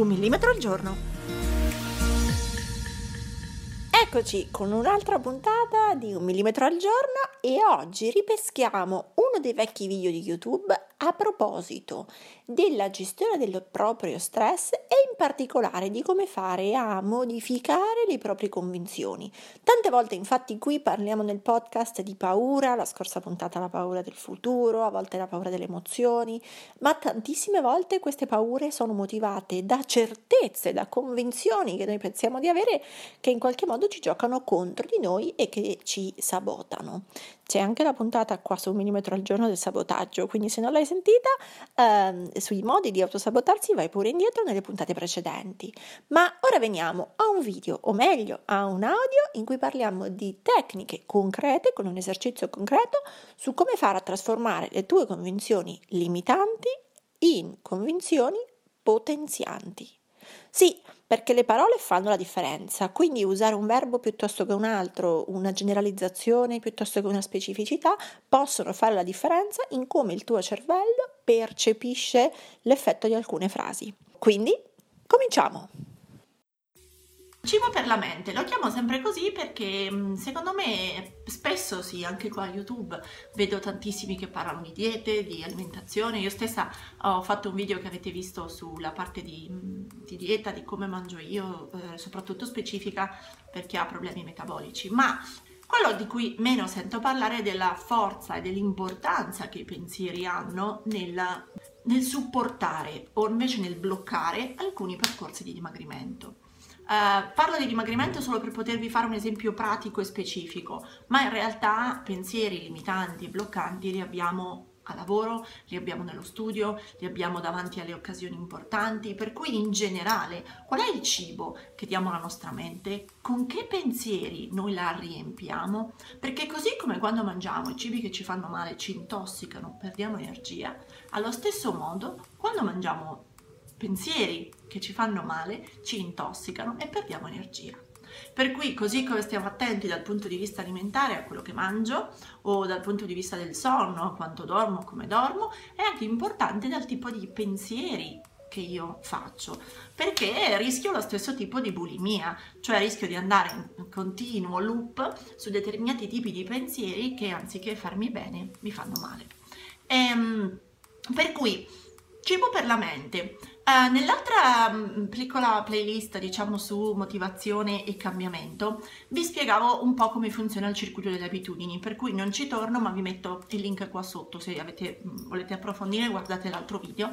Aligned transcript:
Un 0.00 0.08
millimetro 0.08 0.50
al 0.50 0.56
giorno. 0.56 0.96
Eccoci 4.02 4.48
con 4.50 4.72
un'altra 4.72 5.18
puntata 5.18 5.94
di 5.94 6.14
un 6.14 6.24
millimetro 6.24 6.64
al 6.64 6.78
giorno 6.78 7.38
e 7.42 7.58
oggi 7.62 8.10
ripeschiamo 8.10 9.12
uno 9.14 9.40
dei 9.40 9.52
vecchi 9.52 9.86
video 9.86 10.10
di 10.10 10.22
YouTube 10.22 10.89
a 11.02 11.12
proposito 11.12 12.06
della 12.44 12.90
gestione 12.90 13.38
del 13.38 13.64
proprio 13.70 14.18
stress 14.18 14.72
e 14.72 15.08
in 15.08 15.16
particolare 15.16 15.90
di 15.90 16.02
come 16.02 16.26
fare 16.26 16.74
a 16.74 17.00
modificare 17.00 18.04
le 18.06 18.18
proprie 18.18 18.48
convinzioni. 18.48 19.30
Tante 19.62 19.88
volte 19.88 20.14
infatti 20.14 20.58
qui 20.58 20.80
parliamo 20.80 21.22
nel 21.22 21.38
podcast 21.38 22.02
di 22.02 22.14
paura, 22.14 22.74
la 22.74 22.84
scorsa 22.84 23.20
puntata 23.20 23.58
la 23.60 23.68
paura 23.68 24.02
del 24.02 24.14
futuro, 24.14 24.84
a 24.84 24.90
volte 24.90 25.16
la 25.16 25.26
paura 25.26 25.48
delle 25.48 25.64
emozioni, 25.64 26.40
ma 26.80 26.94
tantissime 26.94 27.60
volte 27.60 27.98
queste 27.98 28.26
paure 28.26 28.70
sono 28.70 28.92
motivate 28.92 29.64
da 29.64 29.82
certezze, 29.84 30.72
da 30.72 30.86
convinzioni 30.86 31.76
che 31.76 31.86
noi 31.86 31.98
pensiamo 31.98 32.40
di 32.40 32.48
avere 32.48 32.82
che 33.20 33.30
in 33.30 33.38
qualche 33.38 33.66
modo 33.66 33.88
ci 33.88 34.00
giocano 34.00 34.42
contro 34.42 34.86
di 34.90 34.98
noi 35.00 35.32
e 35.36 35.48
che 35.48 35.78
ci 35.82 36.12
sabotano. 36.18 37.04
C'è 37.50 37.58
anche 37.58 37.82
la 37.82 37.92
puntata 37.92 38.38
qua 38.38 38.54
su 38.54 38.70
un 38.70 38.76
millimetro 38.76 39.16
al 39.16 39.22
giorno 39.22 39.48
del 39.48 39.56
sabotaggio, 39.56 40.28
quindi 40.28 40.48
se 40.48 40.60
non 40.60 40.70
l'hai 40.70 40.86
sentita 40.86 41.30
ehm, 41.74 42.30
sui 42.38 42.62
modi 42.62 42.92
di 42.92 43.02
autosabotarsi 43.02 43.74
vai 43.74 43.88
pure 43.88 44.10
indietro 44.10 44.44
nelle 44.44 44.60
puntate 44.60 44.94
precedenti. 44.94 45.74
Ma 46.10 46.32
ora 46.42 46.60
veniamo 46.60 47.14
a 47.16 47.28
un 47.28 47.42
video, 47.42 47.76
o 47.82 47.92
meglio 47.92 48.42
a 48.44 48.66
un 48.66 48.84
audio 48.84 49.30
in 49.32 49.44
cui 49.44 49.58
parliamo 49.58 50.06
di 50.10 50.42
tecniche 50.42 51.02
concrete, 51.06 51.72
con 51.72 51.86
un 51.86 51.96
esercizio 51.96 52.48
concreto, 52.48 53.02
su 53.34 53.52
come 53.52 53.72
fare 53.74 53.98
a 53.98 54.02
trasformare 54.02 54.68
le 54.70 54.86
tue 54.86 55.04
convinzioni 55.04 55.76
limitanti 55.88 56.68
in 57.18 57.56
convinzioni 57.62 58.38
potenzianti. 58.80 59.88
Sì, 60.50 60.80
perché 61.10 61.32
le 61.32 61.42
parole 61.42 61.74
fanno 61.76 62.08
la 62.08 62.14
differenza, 62.14 62.90
quindi 62.90 63.24
usare 63.24 63.56
un 63.56 63.66
verbo 63.66 63.98
piuttosto 63.98 64.46
che 64.46 64.52
un 64.52 64.62
altro, 64.62 65.24
una 65.32 65.50
generalizzazione 65.50 66.60
piuttosto 66.60 67.00
che 67.00 67.08
una 67.08 67.20
specificità, 67.20 67.96
possono 68.28 68.72
fare 68.72 68.94
la 68.94 69.02
differenza 69.02 69.60
in 69.70 69.88
come 69.88 70.12
il 70.12 70.22
tuo 70.22 70.40
cervello 70.40 71.10
percepisce 71.24 72.32
l'effetto 72.62 73.08
di 73.08 73.14
alcune 73.14 73.48
frasi. 73.48 73.92
Quindi, 74.20 74.56
cominciamo! 75.04 75.89
Cibo 77.42 77.70
per 77.70 77.86
la 77.86 77.96
mente, 77.96 78.34
lo 78.34 78.44
chiamo 78.44 78.68
sempre 78.68 79.00
così 79.00 79.32
perché 79.32 79.90
mm, 79.90 80.12
secondo 80.12 80.52
me 80.52 81.22
spesso 81.24 81.80
sì, 81.80 82.04
anche 82.04 82.28
qua 82.28 82.42
a 82.44 82.50
YouTube 82.50 83.00
vedo 83.34 83.58
tantissimi 83.58 84.14
che 84.14 84.28
parlano 84.28 84.60
di 84.60 84.72
diete, 84.72 85.24
di 85.24 85.42
alimentazione. 85.42 86.18
Io 86.18 86.28
stessa 86.28 86.70
ho 87.00 87.22
fatto 87.22 87.48
un 87.48 87.54
video 87.54 87.78
che 87.78 87.86
avete 87.86 88.10
visto 88.10 88.46
sulla 88.46 88.92
parte 88.92 89.22
di, 89.22 89.48
mm, 89.50 89.86
di 90.04 90.16
dieta, 90.16 90.50
di 90.50 90.64
come 90.64 90.86
mangio 90.86 91.18
io, 91.18 91.70
eh, 91.72 91.98
soprattutto 91.98 92.44
specifica 92.44 93.10
per 93.50 93.64
chi 93.64 93.78
ha 93.78 93.86
problemi 93.86 94.22
metabolici. 94.22 94.90
Ma 94.90 95.18
quello 95.66 95.96
di 95.96 96.06
cui 96.06 96.36
meno 96.40 96.66
sento 96.66 97.00
parlare 97.00 97.38
è 97.38 97.42
della 97.42 97.74
forza 97.74 98.34
e 98.34 98.42
dell'importanza 98.42 99.48
che 99.48 99.60
i 99.60 99.64
pensieri 99.64 100.26
hanno 100.26 100.82
nel, 100.86 101.46
nel 101.84 102.02
supportare 102.02 103.08
o 103.14 103.28
invece 103.28 103.60
nel 103.60 103.76
bloccare 103.76 104.54
alcuni 104.56 104.96
percorsi 104.96 105.42
di 105.42 105.54
dimagrimento. 105.54 106.39
Uh, 106.90 107.30
parlo 107.36 107.56
di 107.56 107.68
dimagrimento 107.68 108.20
solo 108.20 108.40
per 108.40 108.50
potervi 108.50 108.90
fare 108.90 109.06
un 109.06 109.12
esempio 109.12 109.54
pratico 109.54 110.00
e 110.00 110.04
specifico, 110.04 110.84
ma 111.06 111.22
in 111.22 111.30
realtà 111.30 112.02
pensieri 112.04 112.60
limitanti 112.60 113.26
e 113.26 113.28
bloccanti 113.28 113.92
li 113.92 114.00
abbiamo 114.00 114.70
a 114.82 114.94
lavoro, 114.96 115.46
li 115.66 115.76
abbiamo 115.76 116.02
nello 116.02 116.24
studio, 116.24 116.80
li 116.98 117.06
abbiamo 117.06 117.38
davanti 117.38 117.78
alle 117.78 117.94
occasioni 117.94 118.34
importanti, 118.34 119.14
per 119.14 119.32
cui 119.32 119.56
in 119.56 119.70
generale 119.70 120.44
qual 120.66 120.80
è 120.80 120.90
il 120.92 121.00
cibo 121.02 121.56
che 121.76 121.86
diamo 121.86 122.08
alla 122.08 122.18
nostra 122.18 122.50
mente? 122.50 123.06
Con 123.20 123.46
che 123.46 123.66
pensieri 123.66 124.48
noi 124.50 124.74
la 124.74 124.90
riempiamo? 124.90 125.92
Perché 126.18 126.48
così 126.48 126.70
come 126.76 126.98
quando 126.98 127.22
mangiamo 127.22 127.70
i 127.70 127.76
cibi 127.76 128.00
che 128.00 128.10
ci 128.10 128.24
fanno 128.24 128.48
male 128.48 128.76
ci 128.76 128.96
intossicano, 128.96 129.76
perdiamo 129.78 130.18
energia, 130.18 130.76
allo 131.10 131.30
stesso 131.30 131.72
modo 131.72 132.26
quando 132.36 132.62
mangiamo 132.62 133.26
pensieri 133.80 134.52
che 134.68 134.78
ci 134.78 134.92
fanno 134.92 135.22
male 135.22 135.66
ci 135.82 135.98
intossicano 136.00 136.76
e 136.78 136.86
perdiamo 136.86 137.28
energia. 137.28 137.74
Per 138.34 138.52
cui, 138.52 138.74
così 138.74 139.04
come 139.04 139.22
stiamo 139.22 139.46
attenti 139.46 139.86
dal 139.86 140.02
punto 140.02 140.28
di 140.28 140.36
vista 140.36 140.60
alimentare 140.60 141.16
a 141.16 141.24
quello 141.24 141.40
che 141.40 141.54
mangio 141.54 142.10
o 142.42 142.66
dal 142.66 142.82
punto 142.82 143.06
di 143.06 143.14
vista 143.14 143.36
del 143.36 143.54
sonno, 143.54 144.02
a 144.02 144.14
quanto 144.14 144.44
dormo, 144.44 144.84
come 144.84 145.06
dormo, 145.06 145.50
è 145.74 145.82
anche 145.82 146.04
importante 146.04 146.68
dal 146.68 146.84
tipo 146.84 147.10
di 147.10 147.26
pensieri 147.26 148.20
che 148.50 148.60
io 148.60 148.98
faccio, 149.02 149.62
perché 149.94 150.58
rischio 150.58 150.90
lo 150.90 151.00
stesso 151.00 151.36
tipo 151.36 151.60
di 151.60 151.70
bulimia, 151.70 152.36
cioè 152.60 152.80
rischio 152.80 153.06
di 153.06 153.14
andare 153.14 153.70
in 153.78 153.88
continuo 153.88 154.58
loop 154.58 155.36
su 155.36 155.50
determinati 155.50 156.08
tipi 156.08 156.32
di 156.32 156.42
pensieri 156.42 157.14
che 157.14 157.30
anziché 157.30 157.76
farmi 157.76 158.10
bene 158.10 158.50
mi 158.60 158.72
fanno 158.72 159.00
male. 159.00 159.26
Ehm, 159.86 160.58
per 161.14 161.32
cui 161.32 161.66
cibo 162.22 162.50
per 162.50 162.66
la 162.66 162.76
mente. 162.76 163.36
Uh, 163.62 163.92
nell'altra 163.92 164.68
um, 164.70 165.06
piccola 165.08 165.62
playlist, 165.62 166.18
diciamo, 166.18 166.58
su 166.58 166.92
motivazione 166.92 167.84
e 167.84 167.96
cambiamento, 167.96 168.82
vi 169.08 169.22
spiegavo 169.22 169.84
un 169.84 169.94
po' 169.94 170.08
come 170.10 170.30
funziona 170.30 170.68
il 170.68 170.74
circuito 170.74 171.10
delle 171.10 171.26
abitudini, 171.26 171.78
per 171.78 171.94
cui 171.94 172.12
non 172.12 172.32
ci 172.32 172.48
torno, 172.48 172.80
ma 172.80 172.90
vi 172.90 173.02
metto 173.02 173.44
il 173.50 173.60
link 173.60 173.88
qua 173.90 174.02
sotto 174.02 174.38
se 174.38 174.58
avete, 174.58 175.02
mm, 175.06 175.28
volete 175.28 175.54
approfondire, 175.54 176.08
guardate 176.08 176.48
l'altro 176.50 176.78
video, 176.78 177.12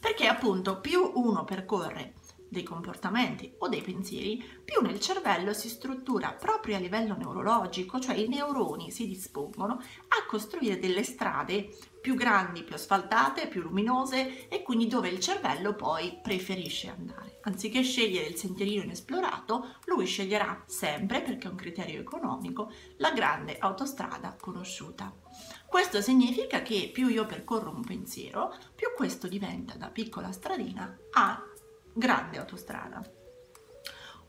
perché 0.00 0.26
appunto 0.26 0.80
più 0.80 1.12
uno 1.14 1.44
percorre 1.44 2.14
dei 2.48 2.62
comportamenti 2.62 3.52
o 3.58 3.68
dei 3.68 3.82
pensieri, 3.82 4.42
più 4.64 4.80
nel 4.80 5.00
cervello 5.00 5.52
si 5.52 5.68
struttura 5.68 6.32
proprio 6.32 6.76
a 6.76 6.80
livello 6.80 7.16
neurologico, 7.16 8.00
cioè 8.00 8.16
i 8.16 8.28
neuroni 8.28 8.90
si 8.90 9.06
dispongono 9.06 9.74
a 9.74 10.26
costruire 10.26 10.78
delle 10.78 11.02
strade 11.02 11.70
più 12.00 12.14
grandi, 12.14 12.62
più 12.62 12.74
asfaltate, 12.74 13.48
più 13.48 13.60
luminose 13.60 14.48
e 14.48 14.62
quindi 14.62 14.86
dove 14.86 15.08
il 15.08 15.20
cervello 15.20 15.74
poi 15.74 16.18
preferisce 16.22 16.88
andare. 16.88 17.38
Anziché 17.42 17.82
scegliere 17.82 18.26
il 18.26 18.36
sentierino 18.36 18.82
inesplorato, 18.82 19.76
lui 19.86 20.06
sceglierà 20.06 20.62
sempre, 20.66 21.22
perché 21.22 21.48
è 21.48 21.50
un 21.50 21.56
criterio 21.56 22.00
economico, 22.00 22.72
la 22.98 23.10
grande 23.10 23.58
autostrada 23.58 24.36
conosciuta. 24.40 25.12
Questo 25.66 26.00
significa 26.00 26.62
che 26.62 26.90
più 26.92 27.08
io 27.08 27.26
percorro 27.26 27.70
un 27.70 27.84
pensiero, 27.84 28.54
più 28.74 28.88
questo 28.96 29.28
diventa 29.28 29.74
da 29.74 29.88
piccola 29.88 30.32
stradina 30.32 30.96
a 31.12 31.47
grande 31.98 32.38
autostrada. 32.38 33.02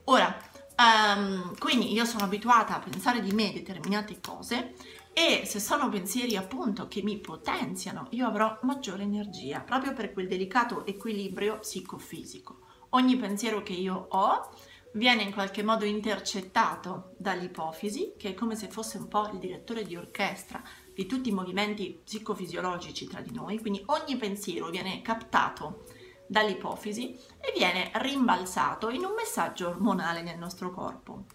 Ora, 0.05 0.35
um, 0.75 1.57
quindi 1.57 1.93
io 1.93 2.05
sono 2.05 2.23
abituata 2.23 2.75
a 2.75 2.79
pensare 2.79 3.21
di 3.21 3.31
me 3.31 3.53
determinate 3.53 4.19
cose 4.19 4.73
e 5.13 5.43
se 5.45 5.59
sono 5.59 5.89
pensieri 5.89 6.35
appunto 6.35 6.87
che 6.87 7.01
mi 7.03 7.17
potenziano, 7.19 8.07
io 8.11 8.27
avrò 8.27 8.57
maggiore 8.61 9.03
energia, 9.03 9.59
proprio 9.59 9.93
per 9.93 10.13
quel 10.13 10.27
delicato 10.27 10.85
equilibrio 10.85 11.59
psicofisico. 11.59 12.61
Ogni 12.91 13.17
pensiero 13.17 13.61
che 13.61 13.73
io 13.73 14.07
ho 14.09 14.49
viene 14.93 15.21
in 15.21 15.31
qualche 15.31 15.61
modo 15.61 15.85
intercettato 15.85 17.13
dall'ipofisi, 17.17 18.13
che 18.17 18.29
è 18.29 18.33
come 18.33 18.55
se 18.55 18.69
fosse 18.69 18.97
un 18.97 19.07
po' 19.07 19.29
il 19.31 19.37
direttore 19.37 19.83
di 19.83 19.95
orchestra 19.95 20.61
di 20.93 21.05
tutti 21.05 21.29
i 21.29 21.33
movimenti 21.33 22.01
psicofisiologici 22.03 23.07
tra 23.07 23.21
di 23.21 23.31
noi, 23.31 23.59
quindi 23.59 23.83
ogni 23.85 24.17
pensiero 24.17 24.69
viene 24.69 25.01
captato 25.01 25.85
dall'ipofisi 26.29 27.17
e 27.39 27.51
viene 27.55 27.89
rimbalzato 27.95 28.89
in 28.89 29.03
un 29.03 29.13
messaggio 29.15 29.67
ormonale 29.67 30.21
nel 30.21 30.37
nostro 30.37 30.71
corpo. 30.71 31.25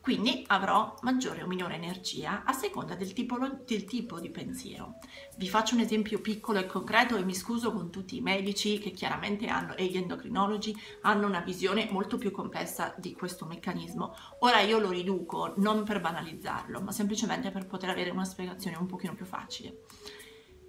Quindi 0.00 0.44
avrò 0.46 0.94
maggiore 1.02 1.42
o 1.42 1.46
minore 1.46 1.74
energia 1.74 2.42
a 2.44 2.54
seconda 2.54 2.94
del 2.94 3.12
tipo, 3.12 3.36
del 3.66 3.84
tipo, 3.84 4.18
di 4.18 4.30
pensiero. 4.30 4.94
Vi 5.36 5.46
faccio 5.46 5.74
un 5.74 5.82
esempio 5.82 6.20
piccolo 6.20 6.58
e 6.58 6.64
concreto 6.64 7.16
e 7.16 7.24
mi 7.24 7.34
scuso 7.34 7.70
con 7.70 7.90
tutti 7.90 8.16
i 8.16 8.22
medici 8.22 8.78
che 8.78 8.92
chiaramente 8.92 9.48
hanno 9.48 9.76
e 9.76 9.84
gli 9.86 9.98
endocrinologi 9.98 10.74
hanno 11.02 11.26
una 11.26 11.40
visione 11.40 11.88
molto 11.90 12.16
più 12.16 12.30
complessa 12.30 12.94
di 12.96 13.12
questo 13.12 13.44
meccanismo. 13.44 14.14
Ora 14.38 14.60
io 14.60 14.78
lo 14.78 14.88
riduco 14.88 15.52
non 15.58 15.84
per 15.84 16.00
banalizzarlo, 16.00 16.80
ma 16.80 16.92
semplicemente 16.92 17.50
per 17.50 17.66
poter 17.66 17.90
avere 17.90 18.08
una 18.08 18.24
spiegazione 18.24 18.78
un 18.78 18.86
pochino 18.86 19.14
più 19.14 19.26
facile. 19.26 19.82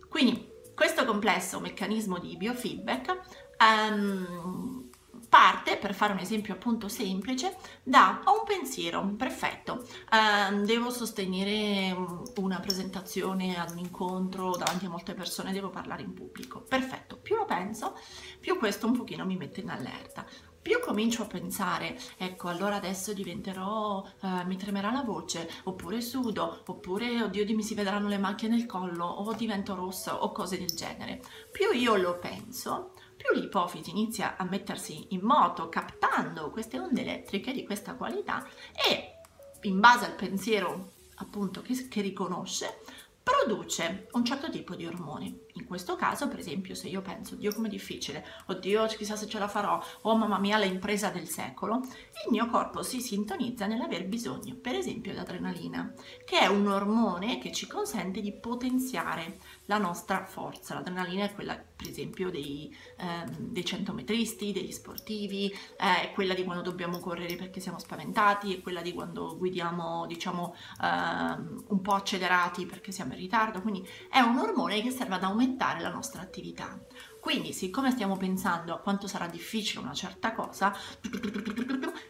Quindi 0.09 0.45
questo 0.75 1.05
complesso 1.05 1.59
meccanismo 1.59 2.17
di 2.17 2.35
biofeedback 2.35 3.40
um, 3.61 4.89
parte 5.31 5.77
per 5.77 5.93
fare 5.93 6.11
un 6.11 6.19
esempio 6.19 6.53
appunto 6.53 6.89
semplice, 6.89 7.55
da 7.83 8.21
ho 8.25 8.39
un 8.39 8.45
pensiero, 8.45 9.01
perfetto, 9.15 9.85
eh, 10.11 10.53
devo 10.65 10.89
sostenere 10.89 11.95
una 12.35 12.59
presentazione 12.59 13.57
ad 13.57 13.71
un 13.71 13.77
incontro 13.77 14.51
davanti 14.57 14.87
a 14.87 14.89
molte 14.89 15.13
persone, 15.13 15.53
devo 15.53 15.69
parlare 15.69 16.01
in 16.01 16.13
pubblico, 16.13 16.59
perfetto, 16.59 17.15
più 17.15 17.37
lo 17.37 17.45
penso, 17.45 17.97
più 18.41 18.57
questo 18.57 18.87
un 18.87 18.97
pochino 18.97 19.25
mi 19.25 19.37
mette 19.37 19.61
in 19.61 19.69
allerta 19.69 20.25
più 20.61 20.79
comincio 20.79 21.23
a 21.23 21.25
pensare, 21.25 21.97
ecco, 22.17 22.47
allora 22.47 22.75
adesso 22.75 23.13
diventerò, 23.13 24.05
eh, 24.21 24.45
mi 24.45 24.57
tremerà 24.57 24.91
la 24.91 25.01
voce, 25.01 25.49
oppure 25.63 26.01
sudo, 26.01 26.61
oppure, 26.67 27.23
oddio, 27.23 27.55
mi 27.55 27.63
si 27.63 27.73
vedranno 27.73 28.07
le 28.07 28.19
macchie 28.19 28.47
nel 28.47 28.67
collo, 28.67 29.05
o 29.05 29.33
divento 29.33 29.73
rossa, 29.73 30.21
o 30.21 30.31
cose 30.31 30.59
del 30.59 30.67
genere. 30.67 31.19
Più 31.51 31.71
io 31.71 31.95
lo 31.95 32.19
penso, 32.19 32.91
più 33.21 33.39
l'ipofisi 33.39 33.91
inizia 33.91 34.35
a 34.35 34.43
mettersi 34.43 35.07
in 35.09 35.21
moto, 35.21 35.69
captando 35.69 36.49
queste 36.49 36.79
onde 36.79 37.01
elettriche 37.01 37.53
di 37.53 37.63
questa 37.63 37.93
qualità 37.93 38.45
e, 38.73 39.19
in 39.61 39.79
base 39.79 40.05
al 40.05 40.15
pensiero 40.15 40.93
appunto 41.15 41.61
che, 41.61 41.87
che 41.87 42.01
riconosce, 42.01 42.81
produce 43.21 44.07
un 44.13 44.25
certo 44.25 44.49
tipo 44.49 44.75
di 44.75 44.87
ormoni. 44.87 45.39
In 45.53 45.65
questo 45.65 45.95
caso, 45.95 46.27
per 46.27 46.39
esempio, 46.39 46.75
se 46.75 46.87
io 46.87 47.01
penso, 47.01 47.35
Dio 47.35 47.53
come 47.53 47.67
difficile, 47.67 48.25
oddio 48.47 48.85
chissà 48.85 49.15
se 49.15 49.27
ce 49.27 49.37
la 49.37 49.47
farò, 49.47 49.83
oh 50.01 50.15
mamma 50.15 50.39
mia 50.39 50.57
l'impresa 50.57 51.09
del 51.09 51.27
secolo, 51.27 51.77
il 51.77 52.31
mio 52.31 52.47
corpo 52.47 52.83
si 52.83 53.01
sintonizza 53.01 53.65
nell'aver 53.65 54.07
bisogno, 54.07 54.55
per 54.55 54.75
esempio, 54.75 55.11
di 55.11 55.17
adrenalina, 55.17 55.93
che 56.25 56.39
è 56.39 56.47
un 56.47 56.67
ormone 56.67 57.37
che 57.39 57.51
ci 57.51 57.67
consente 57.67 58.21
di 58.21 58.31
potenziare 58.31 59.39
la 59.65 59.77
nostra 59.77 60.25
forza. 60.25 60.73
L'adrenalina 60.73 61.25
è 61.25 61.33
quella, 61.33 61.55
per 61.55 61.87
esempio, 61.87 62.29
dei, 62.29 62.73
ehm, 62.97 63.35
dei 63.37 63.65
centometristi, 63.65 64.53
degli 64.53 64.71
sportivi, 64.71 65.49
eh, 65.49 66.01
è 66.01 66.11
quella 66.13 66.33
di 66.33 66.43
quando 66.43 66.63
dobbiamo 66.63 66.99
correre 66.99 67.35
perché 67.35 67.59
siamo 67.59 67.79
spaventati, 67.79 68.55
è 68.55 68.61
quella 68.61 68.81
di 68.81 68.93
quando 68.93 69.37
guidiamo, 69.37 70.05
diciamo, 70.07 70.55
ehm, 70.81 71.63
un 71.67 71.81
po' 71.81 71.93
accelerati 71.93 72.65
perché 72.65 72.91
siamo 72.91 73.13
in 73.13 73.19
ritardo. 73.19 73.61
Quindi 73.61 73.87
è 74.09 74.19
un 74.19 74.37
ormone 74.37 74.81
che 74.81 74.91
serve 74.91 75.15
ad 75.15 75.23
aumentare 75.23 75.40
la 75.81 75.89
nostra 75.89 76.21
attività. 76.21 76.79
Quindi, 77.19 77.53
siccome 77.53 77.91
stiamo 77.91 78.17
pensando 78.17 78.73
a 78.73 78.79
quanto 78.79 79.07
sarà 79.07 79.27
difficile 79.27 79.81
una 79.81 79.93
certa 79.93 80.33
cosa, 80.33 80.75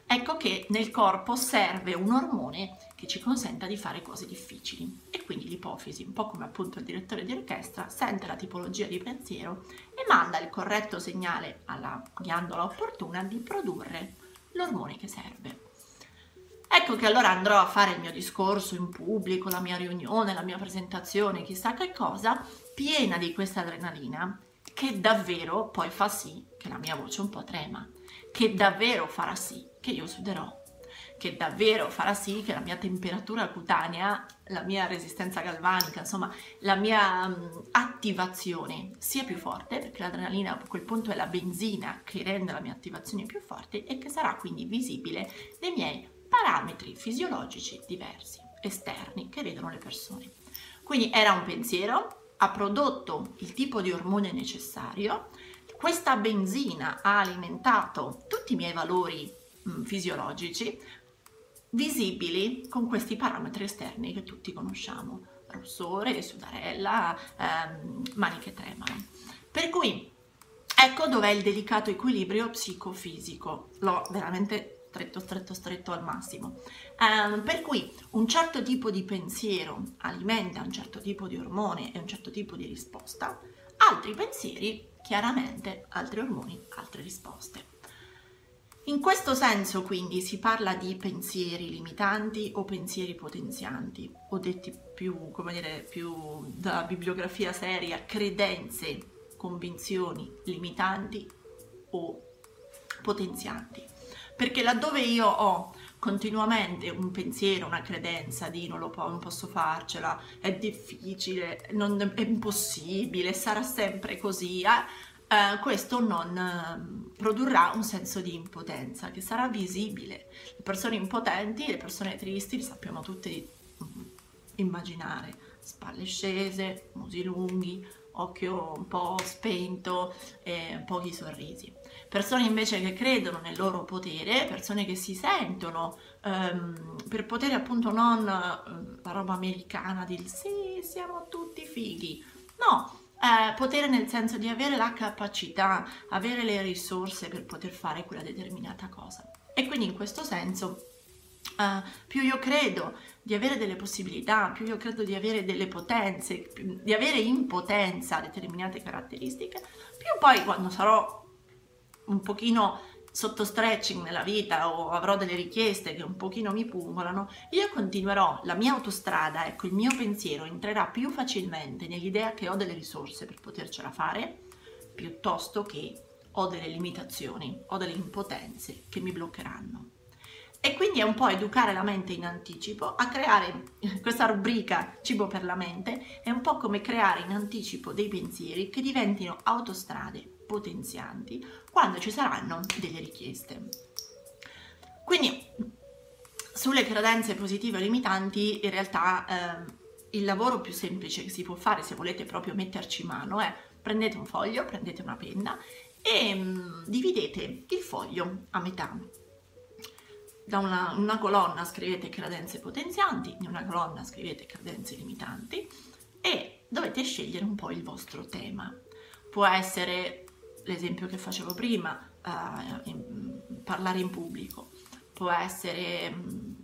ecco 0.05 0.37
che 0.37 0.67
nel 0.69 0.89
corpo 0.89 1.35
serve 1.35 1.93
un 1.93 2.11
ormone 2.11 2.77
che 2.95 3.07
ci 3.07 3.19
consenta 3.19 3.67
di 3.67 3.75
fare 3.75 4.01
cose 4.01 4.25
difficili. 4.25 5.07
E 5.09 5.23
quindi 5.25 5.49
l'ipofisi, 5.49 6.03
un 6.03 6.13
po' 6.13 6.27
come 6.27 6.45
appunto 6.45 6.79
il 6.79 6.85
direttore 6.85 7.25
di 7.25 7.33
orchestra, 7.33 7.89
sente 7.89 8.25
la 8.25 8.35
tipologia 8.35 8.85
di 8.87 8.99
pensiero 8.99 9.65
e 9.89 10.05
manda 10.07 10.39
il 10.39 10.49
corretto 10.49 10.99
segnale 10.99 11.61
alla 11.65 12.01
ghiandola 12.17 12.63
opportuna 12.63 13.23
di 13.23 13.37
produrre 13.37 14.15
l'ormone 14.53 14.97
che 14.97 15.07
serve. 15.07 15.69
Ecco 16.73 16.95
che 16.95 17.05
allora 17.05 17.29
andrò 17.29 17.59
a 17.59 17.65
fare 17.65 17.91
il 17.91 17.99
mio 17.99 18.13
discorso 18.13 18.75
in 18.75 18.87
pubblico, 18.87 19.49
la 19.49 19.59
mia 19.59 19.75
riunione, 19.75 20.33
la 20.33 20.41
mia 20.41 20.57
presentazione, 20.57 21.43
chissà 21.43 21.73
che 21.73 21.91
cosa, 21.91 22.45
piena 22.81 23.19
di 23.19 23.31
questa 23.31 23.61
adrenalina 23.61 24.39
che 24.73 24.99
davvero 24.99 25.69
poi 25.69 25.91
fa 25.91 26.09
sì 26.09 26.43
che 26.57 26.67
la 26.67 26.79
mia 26.79 26.95
voce 26.95 27.21
un 27.21 27.29
po' 27.29 27.43
trema, 27.43 27.87
che 28.31 28.55
davvero 28.55 29.05
farà 29.05 29.35
sì 29.35 29.67
che 29.79 29.91
io 29.91 30.07
suderò, 30.07 30.51
che 31.19 31.37
davvero 31.37 31.91
farà 31.91 32.15
sì 32.15 32.41
che 32.41 32.53
la 32.53 32.59
mia 32.59 32.77
temperatura 32.77 33.49
cutanea, 33.49 34.25
la 34.45 34.63
mia 34.63 34.87
resistenza 34.87 35.41
galvanica, 35.41 35.99
insomma 35.99 36.33
la 36.61 36.73
mia 36.73 37.27
um, 37.27 37.67
attivazione 37.69 38.93
sia 38.97 39.25
più 39.25 39.37
forte, 39.37 39.77
perché 39.77 40.01
l'adrenalina 40.01 40.59
a 40.59 40.67
quel 40.67 40.81
punto 40.81 41.11
è 41.11 41.15
la 41.15 41.27
benzina 41.27 42.01
che 42.03 42.23
rende 42.23 42.51
la 42.51 42.61
mia 42.61 42.71
attivazione 42.71 43.27
più 43.27 43.41
forte 43.41 43.85
e 43.85 43.99
che 43.99 44.09
sarà 44.09 44.33
quindi 44.37 44.65
visibile 44.65 45.31
nei 45.61 45.73
miei 45.73 46.09
parametri 46.27 46.95
fisiologici 46.95 47.79
diversi, 47.85 48.39
esterni, 48.59 49.29
che 49.29 49.43
vedono 49.43 49.69
le 49.69 49.77
persone. 49.77 50.31
Quindi 50.83 51.11
era 51.13 51.33
un 51.33 51.43
pensiero, 51.45 52.20
ha 52.43 52.49
prodotto 52.49 53.35
il 53.37 53.53
tipo 53.53 53.81
di 53.81 53.91
ormone 53.91 54.31
necessario, 54.31 55.29
questa 55.77 56.15
benzina 56.15 57.01
ha 57.01 57.19
alimentato 57.19 58.23
tutti 58.27 58.53
i 58.53 58.55
miei 58.55 58.73
valori 58.73 59.31
mh, 59.63 59.71
mm, 59.71 59.83
fisiologici 59.83 60.79
visibili 61.69 62.67
con 62.67 62.87
questi 62.87 63.15
parametri 63.15 63.63
esterni 63.63 64.11
che 64.13 64.23
tutti 64.23 64.53
conosciamo, 64.53 65.21
rossore, 65.47 66.21
sudarella, 66.21 67.17
ehm, 67.37 68.01
mani 68.15 68.39
che 68.39 68.53
tremano. 68.53 69.05
Per 69.51 69.69
cui 69.69 70.11
ecco 70.83 71.07
dov'è 71.07 71.29
il 71.29 71.43
delicato 71.43 71.91
equilibrio 71.91 72.49
psicofisico. 72.49 73.69
L'ho 73.79 74.01
veramente 74.09 74.80
stretto, 74.91 75.21
stretto, 75.21 75.53
stretto 75.53 75.91
al 75.93 76.03
massimo. 76.03 76.59
Um, 76.99 77.43
per 77.43 77.61
cui 77.61 77.89
un 78.11 78.27
certo 78.27 78.61
tipo 78.61 78.91
di 78.91 79.03
pensiero 79.03 79.83
alimenta 79.99 80.61
un 80.61 80.71
certo 80.71 80.99
tipo 80.99 81.27
di 81.27 81.37
ormone 81.37 81.93
e 81.93 81.99
un 81.99 82.07
certo 82.07 82.29
tipo 82.29 82.57
di 82.57 82.65
risposta, 82.65 83.39
altri 83.89 84.13
pensieri, 84.13 84.89
chiaramente, 85.01 85.85
altri 85.89 86.19
ormoni, 86.19 86.61
altre 86.75 87.01
risposte. 87.01 87.69
In 88.85 88.99
questo 88.99 89.33
senso 89.33 89.83
quindi 89.83 90.21
si 90.21 90.39
parla 90.39 90.75
di 90.75 90.95
pensieri 90.95 91.69
limitanti 91.69 92.51
o 92.55 92.65
pensieri 92.65 93.15
potenzianti, 93.15 94.11
o 94.29 94.39
detti 94.39 94.77
più, 94.93 95.31
come 95.31 95.53
dire, 95.53 95.85
più 95.89 96.51
da 96.53 96.83
bibliografia 96.83 97.53
seria, 97.53 98.03
credenze, 98.03 99.29
convinzioni 99.37 100.29
limitanti 100.45 101.29
o 101.91 102.21
potenzianti 103.01 103.90
perché 104.41 104.63
laddove 104.63 105.01
io 105.01 105.27
ho 105.27 105.71
continuamente 105.99 106.89
un 106.89 107.11
pensiero, 107.11 107.67
una 107.67 107.83
credenza 107.83 108.49
di 108.49 108.67
non, 108.67 108.79
lo 108.79 108.89
po- 108.89 109.07
non 109.07 109.19
posso 109.19 109.45
farcela, 109.45 110.19
è 110.39 110.55
difficile, 110.55 111.69
non, 111.73 112.01
è 112.15 112.21
impossibile, 112.21 113.33
sarà 113.33 113.61
sempre 113.61 114.17
così, 114.17 114.63
eh, 114.63 114.67
eh, 115.27 115.59
questo 115.59 115.99
non 115.99 116.35
eh, 116.35 117.13
produrrà 117.15 117.71
un 117.75 117.83
senso 117.83 118.19
di 118.19 118.33
impotenza 118.33 119.11
che 119.11 119.21
sarà 119.21 119.47
visibile. 119.47 120.29
Le 120.57 120.63
persone 120.63 120.95
impotenti, 120.95 121.67
le 121.67 121.77
persone 121.77 122.15
tristi, 122.15 122.57
le 122.57 122.63
sappiamo 122.63 123.01
tutte 123.01 123.47
mm, 123.83 124.01
immaginare, 124.55 125.35
spalle 125.59 126.05
scese, 126.05 126.89
musi 126.93 127.21
lunghi, 127.21 127.87
occhio 128.13 128.73
un 128.75 128.87
po' 128.87 129.17
spento 129.23 130.15
e 130.41 130.81
pochi 130.83 131.13
sorrisi 131.13 131.80
persone 132.09 132.45
invece 132.45 132.81
che 132.81 132.93
credono 132.93 133.39
nel 133.39 133.57
loro 133.57 133.83
potere, 133.83 134.45
persone 134.45 134.85
che 134.85 134.95
si 134.95 135.15
sentono 135.15 135.97
um, 136.23 136.97
per 137.07 137.25
potere 137.25 137.53
appunto 137.53 137.91
non 137.91 138.19
uh, 138.19 138.99
la 139.01 139.11
roba 139.11 139.33
americana 139.33 140.03
del 140.05 140.27
sì, 140.27 140.81
siamo 140.81 141.27
tutti 141.29 141.65
fighi, 141.65 142.23
no, 142.59 142.99
eh, 143.21 143.53
potere 143.53 143.87
nel 143.87 144.07
senso 144.07 144.37
di 144.37 144.49
avere 144.49 144.75
la 144.75 144.93
capacità, 144.93 145.87
avere 146.09 146.43
le 146.43 146.61
risorse 146.61 147.27
per 147.27 147.45
poter 147.45 147.71
fare 147.71 148.03
quella 148.03 148.23
determinata 148.23 148.89
cosa. 148.89 149.29
E 149.53 149.67
quindi 149.67 149.85
in 149.85 149.93
questo 149.93 150.23
senso 150.23 150.87
Uh, 151.57 151.81
più 152.07 152.21
io 152.21 152.39
credo 152.39 152.93
di 153.21 153.33
avere 153.33 153.57
delle 153.57 153.75
possibilità, 153.75 154.51
più 154.51 154.65
io 154.65 154.77
credo 154.77 155.03
di 155.03 155.15
avere 155.15 155.43
delle 155.43 155.67
potenze, 155.67 156.51
di 156.55 156.93
avere 156.93 157.17
in 157.17 157.45
potenza 157.47 158.19
determinate 158.19 158.81
caratteristiche, 158.81 159.59
più 159.97 160.07
poi 160.19 160.43
quando 160.43 160.69
sarò 160.69 161.23
un 162.11 162.21
pochino 162.21 162.79
sotto 163.11 163.43
stretching 163.43 164.03
nella 164.03 164.23
vita 164.23 164.73
o 164.73 164.89
avrò 164.89 165.17
delle 165.17 165.35
richieste 165.35 165.93
che 165.93 166.03
un 166.03 166.15
pochino 166.15 166.51
mi 166.51 166.65
pungolano, 166.65 167.29
io 167.51 167.69
continuerò 167.73 168.41
la 168.43 168.55
mia 168.55 168.73
autostrada, 168.73 169.45
ecco 169.45 169.67
il 169.67 169.73
mio 169.73 169.91
pensiero 169.95 170.45
entrerà 170.45 170.85
più 170.87 171.09
facilmente 171.09 171.87
nell'idea 171.87 172.33
che 172.33 172.49
ho 172.49 172.55
delle 172.55 172.73
risorse 172.73 173.25
per 173.25 173.39
potercela 173.41 173.91
fare, 173.91 174.43
piuttosto 174.93 175.63
che 175.63 176.03
ho 176.31 176.47
delle 176.47 176.67
limitazioni, 176.67 177.61
ho 177.67 177.77
delle 177.77 177.93
impotenze 177.93 178.83
che 178.87 179.01
mi 179.01 179.11
bloccheranno. 179.11 179.89
E 180.63 180.75
quindi 180.75 180.99
è 180.99 181.03
un 181.03 181.15
po' 181.15 181.27
educare 181.27 181.73
la 181.73 181.81
mente 181.81 182.13
in 182.13 182.23
anticipo 182.23 182.93
a 182.95 183.07
creare 183.07 183.63
questa 184.01 184.27
rubrica 184.27 184.99
cibo 185.01 185.27
per 185.27 185.43
la 185.43 185.55
mente, 185.55 186.21
è 186.23 186.29
un 186.29 186.41
po' 186.41 186.57
come 186.57 186.81
creare 186.81 187.21
in 187.21 187.31
anticipo 187.31 187.91
dei 187.91 188.07
pensieri 188.07 188.69
che 188.69 188.81
diventino 188.81 189.37
autostrade 189.43 190.30
potenzianti 190.51 191.45
quando 191.71 191.97
ci 191.97 192.11
saranno 192.11 192.59
delle 192.77 192.99
richieste. 192.99 193.69
Quindi 195.05 195.45
sulle 196.53 196.85
credenze 196.85 197.35
positive 197.35 197.77
o 197.77 197.79
limitanti 197.79 198.65
in 198.65 198.69
realtà 198.69 199.25
eh, 199.25 200.17
il 200.17 200.25
lavoro 200.25 200.59
più 200.59 200.73
semplice 200.73 201.23
che 201.23 201.29
si 201.29 201.43
può 201.43 201.55
fare 201.55 201.83
se 201.83 201.95
volete 201.95 202.25
proprio 202.25 202.53
metterci 202.53 203.05
mano 203.05 203.39
è 203.39 203.53
prendete 203.81 204.17
un 204.17 204.25
foglio, 204.25 204.65
prendete 204.65 205.01
una 205.01 205.15
penna 205.15 205.57
e 206.01 206.35
mh, 206.35 206.39
mm, 206.41 206.83
dividete 206.87 207.65
il 207.69 207.79
foglio 207.79 208.47
a 208.49 208.59
metà. 208.59 208.97
Da 210.45 210.57
una, 210.57 210.93
una 210.97 211.17
colonna 211.17 211.63
scrivete 211.63 212.09
credenze 212.09 212.59
potenzianti, 212.59 213.37
in 213.39 213.47
una 213.47 213.63
colonna 213.63 214.03
scrivete 214.03 214.45
credenze 214.45 214.95
limitanti 214.95 215.65
e 216.19 216.65
dovete 216.67 217.03
scegliere 217.03 217.45
un 217.45 217.55
po' 217.55 217.71
il 217.71 217.83
vostro 217.83 218.25
tema. 218.25 218.69
Può 219.29 219.45
essere 219.47 220.25
l'esempio 220.63 221.07
che 221.07 221.17
facevo 221.17 221.53
prima, 221.53 222.09
uh, 222.23 223.61
parlare 223.63 223.99
in 223.99 224.09
pubblico, 224.09 224.71
può 225.13 225.31
essere 225.31 226.09
mh, 226.09 226.55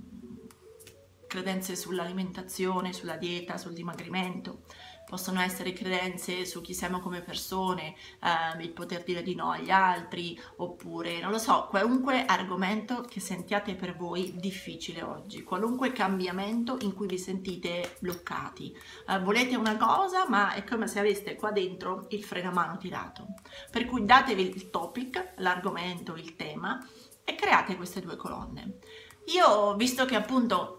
credenze 1.28 1.76
sull'alimentazione, 1.76 2.94
sulla 2.94 3.18
dieta, 3.18 3.58
sul 3.58 3.74
dimagrimento, 3.74 4.64
possono 5.08 5.40
essere 5.40 5.72
credenze 5.72 6.46
su 6.46 6.60
chi 6.62 6.74
siamo 6.74 7.00
come 7.00 7.22
persone, 7.22 7.96
eh, 8.22 8.62
il 8.62 8.72
poter 8.72 9.04
dire 9.04 9.24
di 9.24 9.36
no 9.36 9.52
agli 9.52 9.70
altri, 9.70 10.40
oppure 10.58 11.22
non 11.22 11.32
lo 11.32 11.38
so, 11.38 11.68
qualunque 11.70 12.26
argomento 12.26 13.02
che 13.02 13.22
sentiate 13.22 13.76
per 13.76 13.96
voi 13.96 14.34
difficile 14.36 15.02
oggi, 15.02 15.44
qualunque 15.44 15.94
cambiamento 15.94 16.78
in 16.82 16.94
cui 16.94 17.08
vi 17.08 17.18
sentite 17.18 17.96
bloccati. 18.00 18.76
Eh, 19.08 19.20
volete 19.20 19.56
una 19.56 19.78
cosa, 19.78 20.28
ma 20.28 20.54
è 20.54 20.66
come 20.66 20.88
se 20.88 21.00
aveste 21.00 21.36
qua 21.36 21.52
dentro 21.52 22.08
il 22.10 22.24
fregamano 22.24 22.78
tirato. 22.78 23.28
Per 23.72 23.86
cui 23.86 24.04
datevi 24.04 24.42
il 24.42 24.70
topic, 24.70 25.34
l'argomento, 25.38 26.16
il 26.16 26.36
tema 26.36 26.86
e 27.24 27.36
create 27.36 27.76
queste 27.76 28.02
due 28.02 28.18
colonne. 28.18 28.80
Io, 29.28 29.76
visto 29.76 30.06
che 30.06 30.16
appunto 30.16 30.78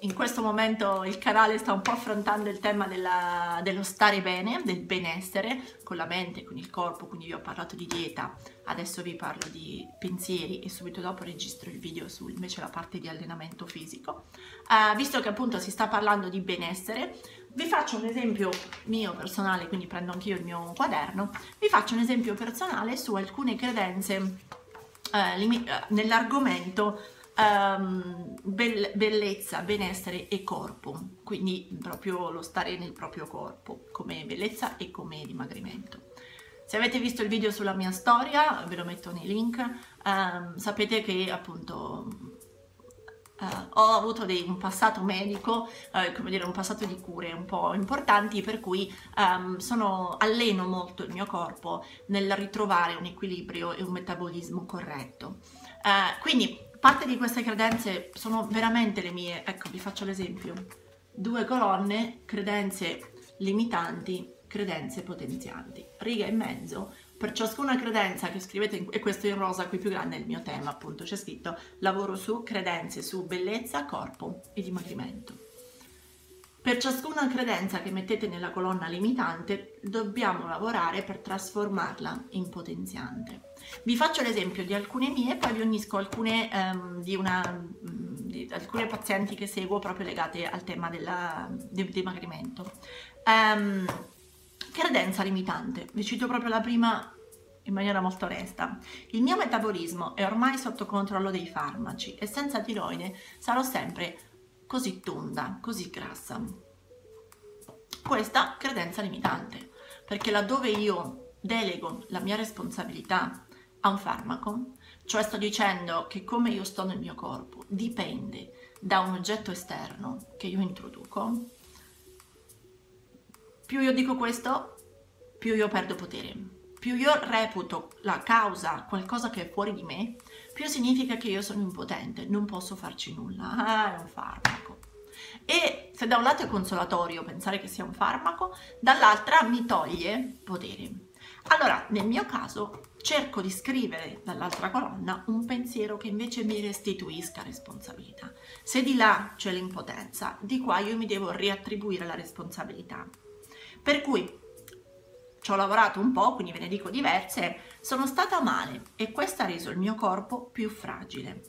in 0.00 0.14
questo 0.14 0.40
momento 0.40 1.02
il 1.04 1.18
canale 1.18 1.58
sta 1.58 1.72
un 1.72 1.82
po' 1.82 1.90
affrontando 1.90 2.48
il 2.48 2.60
tema 2.60 2.86
della, 2.86 3.60
dello 3.62 3.82
stare 3.82 4.20
bene, 4.20 4.60
del 4.64 4.80
benessere, 4.80 5.78
con 5.82 5.96
la 5.96 6.06
mente, 6.06 6.44
con 6.44 6.56
il 6.58 6.70
corpo, 6.70 7.06
quindi 7.06 7.26
vi 7.26 7.32
ho 7.32 7.40
parlato 7.40 7.74
di 7.74 7.86
dieta, 7.86 8.36
adesso 8.64 9.02
vi 9.02 9.16
parlo 9.16 9.48
di 9.50 9.84
pensieri 9.98 10.60
e 10.60 10.70
subito 10.70 11.00
dopo 11.00 11.24
registro 11.24 11.70
il 11.70 11.78
video 11.78 12.08
su 12.08 12.28
invece 12.28 12.60
la 12.60 12.68
parte 12.68 13.00
di 13.00 13.08
allenamento 13.08 13.66
fisico. 13.66 14.26
Uh, 14.68 14.94
visto 14.94 15.20
che 15.20 15.28
appunto 15.28 15.58
si 15.58 15.70
sta 15.72 15.88
parlando 15.88 16.28
di 16.28 16.40
benessere, 16.40 17.18
vi 17.54 17.64
faccio 17.64 17.96
un 17.96 18.04
esempio 18.04 18.50
mio 18.84 19.12
personale, 19.14 19.66
quindi 19.66 19.86
prendo 19.86 20.12
anch'io 20.12 20.36
il 20.36 20.44
mio 20.44 20.72
quaderno, 20.76 21.30
vi 21.58 21.68
faccio 21.68 21.94
un 21.94 22.00
esempio 22.00 22.34
personale 22.34 22.96
su 22.96 23.14
alcune 23.16 23.56
credenze 23.56 24.16
uh, 24.16 25.74
nell'argomento 25.88 27.00
um, 27.38 28.34
be- 28.42 28.92
bellezza, 28.94 29.62
benessere 29.62 30.28
e 30.28 30.42
corpo, 30.42 31.18
quindi 31.24 31.68
proprio 31.80 32.30
lo 32.30 32.42
stare 32.42 32.76
nel 32.78 32.92
proprio 32.92 33.26
corpo, 33.26 33.86
come 33.92 34.24
bellezza 34.26 34.76
e 34.76 34.90
come 34.90 35.22
dimagrimento. 35.24 36.12
Se 36.66 36.76
avete 36.76 36.98
visto 36.98 37.22
il 37.22 37.28
video 37.28 37.50
sulla 37.52 37.74
mia 37.74 37.92
storia, 37.92 38.64
ve 38.66 38.76
lo 38.76 38.84
metto 38.84 39.12
nei 39.12 39.26
link, 39.26 39.58
um, 40.04 40.56
sapete 40.56 41.02
che 41.02 41.30
appunto 41.30 42.34
Uh, 43.38 43.68
ho 43.74 43.92
avuto 43.92 44.24
dei, 44.24 44.42
un 44.48 44.56
passato 44.56 45.02
medico, 45.02 45.68
uh, 45.92 46.12
come 46.14 46.30
dire, 46.30 46.46
un 46.46 46.52
passato 46.52 46.86
di 46.86 46.98
cure 46.98 47.34
un 47.34 47.44
po' 47.44 47.74
importanti, 47.74 48.40
per 48.40 48.60
cui 48.60 48.90
um, 49.18 49.58
sono, 49.58 50.16
alleno 50.18 50.66
molto 50.66 51.02
il 51.02 51.12
mio 51.12 51.26
corpo 51.26 51.84
nel 52.06 52.34
ritrovare 52.34 52.94
un 52.94 53.04
equilibrio 53.04 53.72
e 53.72 53.82
un 53.82 53.92
metabolismo 53.92 54.64
corretto. 54.64 55.40
Uh, 55.84 56.18
quindi 56.22 56.58
parte 56.78 57.06
di 57.06 57.16
queste 57.16 57.42
credenze 57.42 58.10
sono 58.14 58.46
veramente 58.46 59.00
le 59.00 59.10
mie, 59.10 59.44
ecco 59.44 59.68
vi 59.70 59.78
faccio 59.78 60.04
l'esempio, 60.04 60.54
due 61.12 61.44
colonne, 61.44 62.20
credenze 62.24 63.12
limitanti, 63.38 64.32
credenze 64.46 65.02
potenzianti, 65.02 65.84
riga 65.98 66.26
e 66.26 66.32
mezzo, 66.32 66.94
per 67.16 67.32
ciascuna 67.32 67.76
credenza 67.76 68.28
che 68.28 68.40
scrivete, 68.40 68.76
in, 68.76 68.86
e 68.90 69.00
questo 69.00 69.26
in 69.26 69.36
rosa 69.36 69.68
qui 69.68 69.78
più 69.78 69.90
grande 69.90 70.16
è 70.16 70.18
il 70.18 70.26
mio 70.26 70.42
tema 70.42 70.70
appunto, 70.70 71.04
c'è 71.04 71.16
scritto 71.16 71.58
lavoro 71.80 72.14
su 72.16 72.42
credenze 72.42 73.02
su 73.02 73.26
bellezza, 73.26 73.84
corpo 73.84 74.42
e 74.54 74.62
dimagrimento. 74.62 75.45
Per 76.66 76.78
ciascuna 76.78 77.28
credenza 77.28 77.80
che 77.80 77.92
mettete 77.92 78.26
nella 78.26 78.50
colonna 78.50 78.88
limitante 78.88 79.78
dobbiamo 79.82 80.48
lavorare 80.48 81.04
per 81.04 81.18
trasformarla 81.18 82.24
in 82.30 82.48
potenziante. 82.48 83.52
Vi 83.84 83.94
faccio 83.94 84.20
l'esempio 84.20 84.64
di 84.64 84.74
alcune 84.74 85.10
mie 85.10 85.34
e 85.34 85.36
poi 85.36 85.52
vi 85.52 85.60
unisco 85.60 85.96
alcune, 85.96 86.50
um, 86.52 87.00
di 87.00 87.14
una, 87.14 87.40
mm, 87.88 88.48
alcune 88.50 88.86
pazienti 88.86 89.36
che 89.36 89.46
seguo 89.46 89.78
proprio 89.78 90.06
legate 90.06 90.44
al 90.48 90.64
tema 90.64 90.90
della, 90.90 91.48
del 91.70 91.88
dimagrimento. 91.90 92.68
Um, 93.24 93.86
credenza 94.72 95.22
limitante, 95.22 95.86
vi 95.92 96.02
cito 96.02 96.26
proprio 96.26 96.48
la 96.48 96.60
prima 96.60 97.14
in 97.62 97.74
maniera 97.74 98.00
molto 98.00 98.24
onesta. 98.24 98.76
Il 99.10 99.22
mio 99.22 99.36
metabolismo 99.36 100.16
è 100.16 100.24
ormai 100.24 100.58
sotto 100.58 100.84
controllo 100.84 101.30
dei 101.30 101.46
farmaci 101.46 102.16
e 102.16 102.26
senza 102.26 102.60
tiroide 102.60 103.14
sarò 103.38 103.62
sempre 103.62 104.18
così 104.66 105.00
tonda, 105.00 105.58
così 105.60 105.90
grassa. 105.90 106.42
Questa 108.06 108.56
credenza 108.58 109.02
limitante, 109.02 109.70
perché 110.04 110.30
laddove 110.30 110.68
io 110.70 111.32
delego 111.40 112.04
la 112.08 112.20
mia 112.20 112.36
responsabilità 112.36 113.46
a 113.80 113.88
un 113.88 113.98
farmaco, 113.98 114.72
cioè 115.04 115.22
sto 115.22 115.36
dicendo 115.36 116.06
che 116.08 116.24
come 116.24 116.50
io 116.50 116.64
sto 116.64 116.84
nel 116.84 116.98
mio 116.98 117.14
corpo 117.14 117.64
dipende 117.68 118.72
da 118.80 119.00
un 119.00 119.14
oggetto 119.14 119.50
esterno 119.50 120.34
che 120.36 120.46
io 120.48 120.60
introduco, 120.60 121.46
più 123.66 123.80
io 123.80 123.92
dico 123.92 124.16
questo, 124.16 124.76
più 125.38 125.54
io 125.54 125.68
perdo 125.68 125.94
potere. 125.96 126.34
Più 126.78 126.94
io 126.94 127.18
reputo 127.20 127.90
la 128.02 128.20
causa 128.20 128.84
qualcosa 128.88 129.28
che 129.28 129.42
è 129.42 129.50
fuori 129.50 129.74
di 129.74 129.82
me, 129.82 130.14
più 130.56 130.64
significa 130.68 131.18
che 131.18 131.28
io 131.28 131.42
sono 131.42 131.60
impotente, 131.60 132.24
non 132.24 132.46
posso 132.46 132.76
farci 132.76 133.12
nulla. 133.12 133.50
Ah, 133.58 133.94
è 133.94 134.00
un 134.00 134.06
farmaco. 134.06 134.78
E 135.44 135.90
se 135.92 136.06
da 136.06 136.16
un 136.16 136.22
lato 136.22 136.44
è 136.44 136.46
consolatorio 136.46 137.24
pensare 137.24 137.60
che 137.60 137.68
sia 137.68 137.84
un 137.84 137.92
farmaco, 137.92 138.56
dall'altra 138.80 139.42
mi 139.42 139.66
toglie 139.66 140.38
potere. 140.42 141.10
Allora, 141.48 141.84
nel 141.90 142.06
mio 142.06 142.24
caso, 142.24 142.84
cerco 143.02 143.42
di 143.42 143.50
scrivere 143.50 144.22
dall'altra 144.24 144.70
colonna 144.70 145.24
un 145.26 145.44
pensiero 145.44 145.98
che 145.98 146.08
invece 146.08 146.42
mi 146.42 146.58
restituisca 146.62 147.42
responsabilità. 147.42 148.32
Se 148.62 148.82
di 148.82 148.96
là 148.96 149.34
c'è 149.36 149.52
l'impotenza, 149.52 150.38
di 150.40 150.58
qua 150.60 150.78
io 150.78 150.96
mi 150.96 151.04
devo 151.04 151.32
riattribuire 151.32 152.06
la 152.06 152.14
responsabilità. 152.14 153.06
Per 153.82 154.00
cui 154.00 154.44
ci 155.46 155.52
ho 155.52 155.54
lavorato 155.56 156.00
un 156.00 156.10
po', 156.12 156.34
quindi 156.34 156.50
ve 156.50 156.58
ne 156.58 156.66
dico 156.66 156.90
diverse, 156.90 157.75
sono 157.86 158.08
stata 158.08 158.42
male 158.42 158.82
e 158.96 159.12
questo 159.12 159.42
ha 159.42 159.46
reso 159.46 159.70
il 159.70 159.78
mio 159.78 159.94
corpo 159.94 160.46
più 160.46 160.68
fragile. 160.68 161.42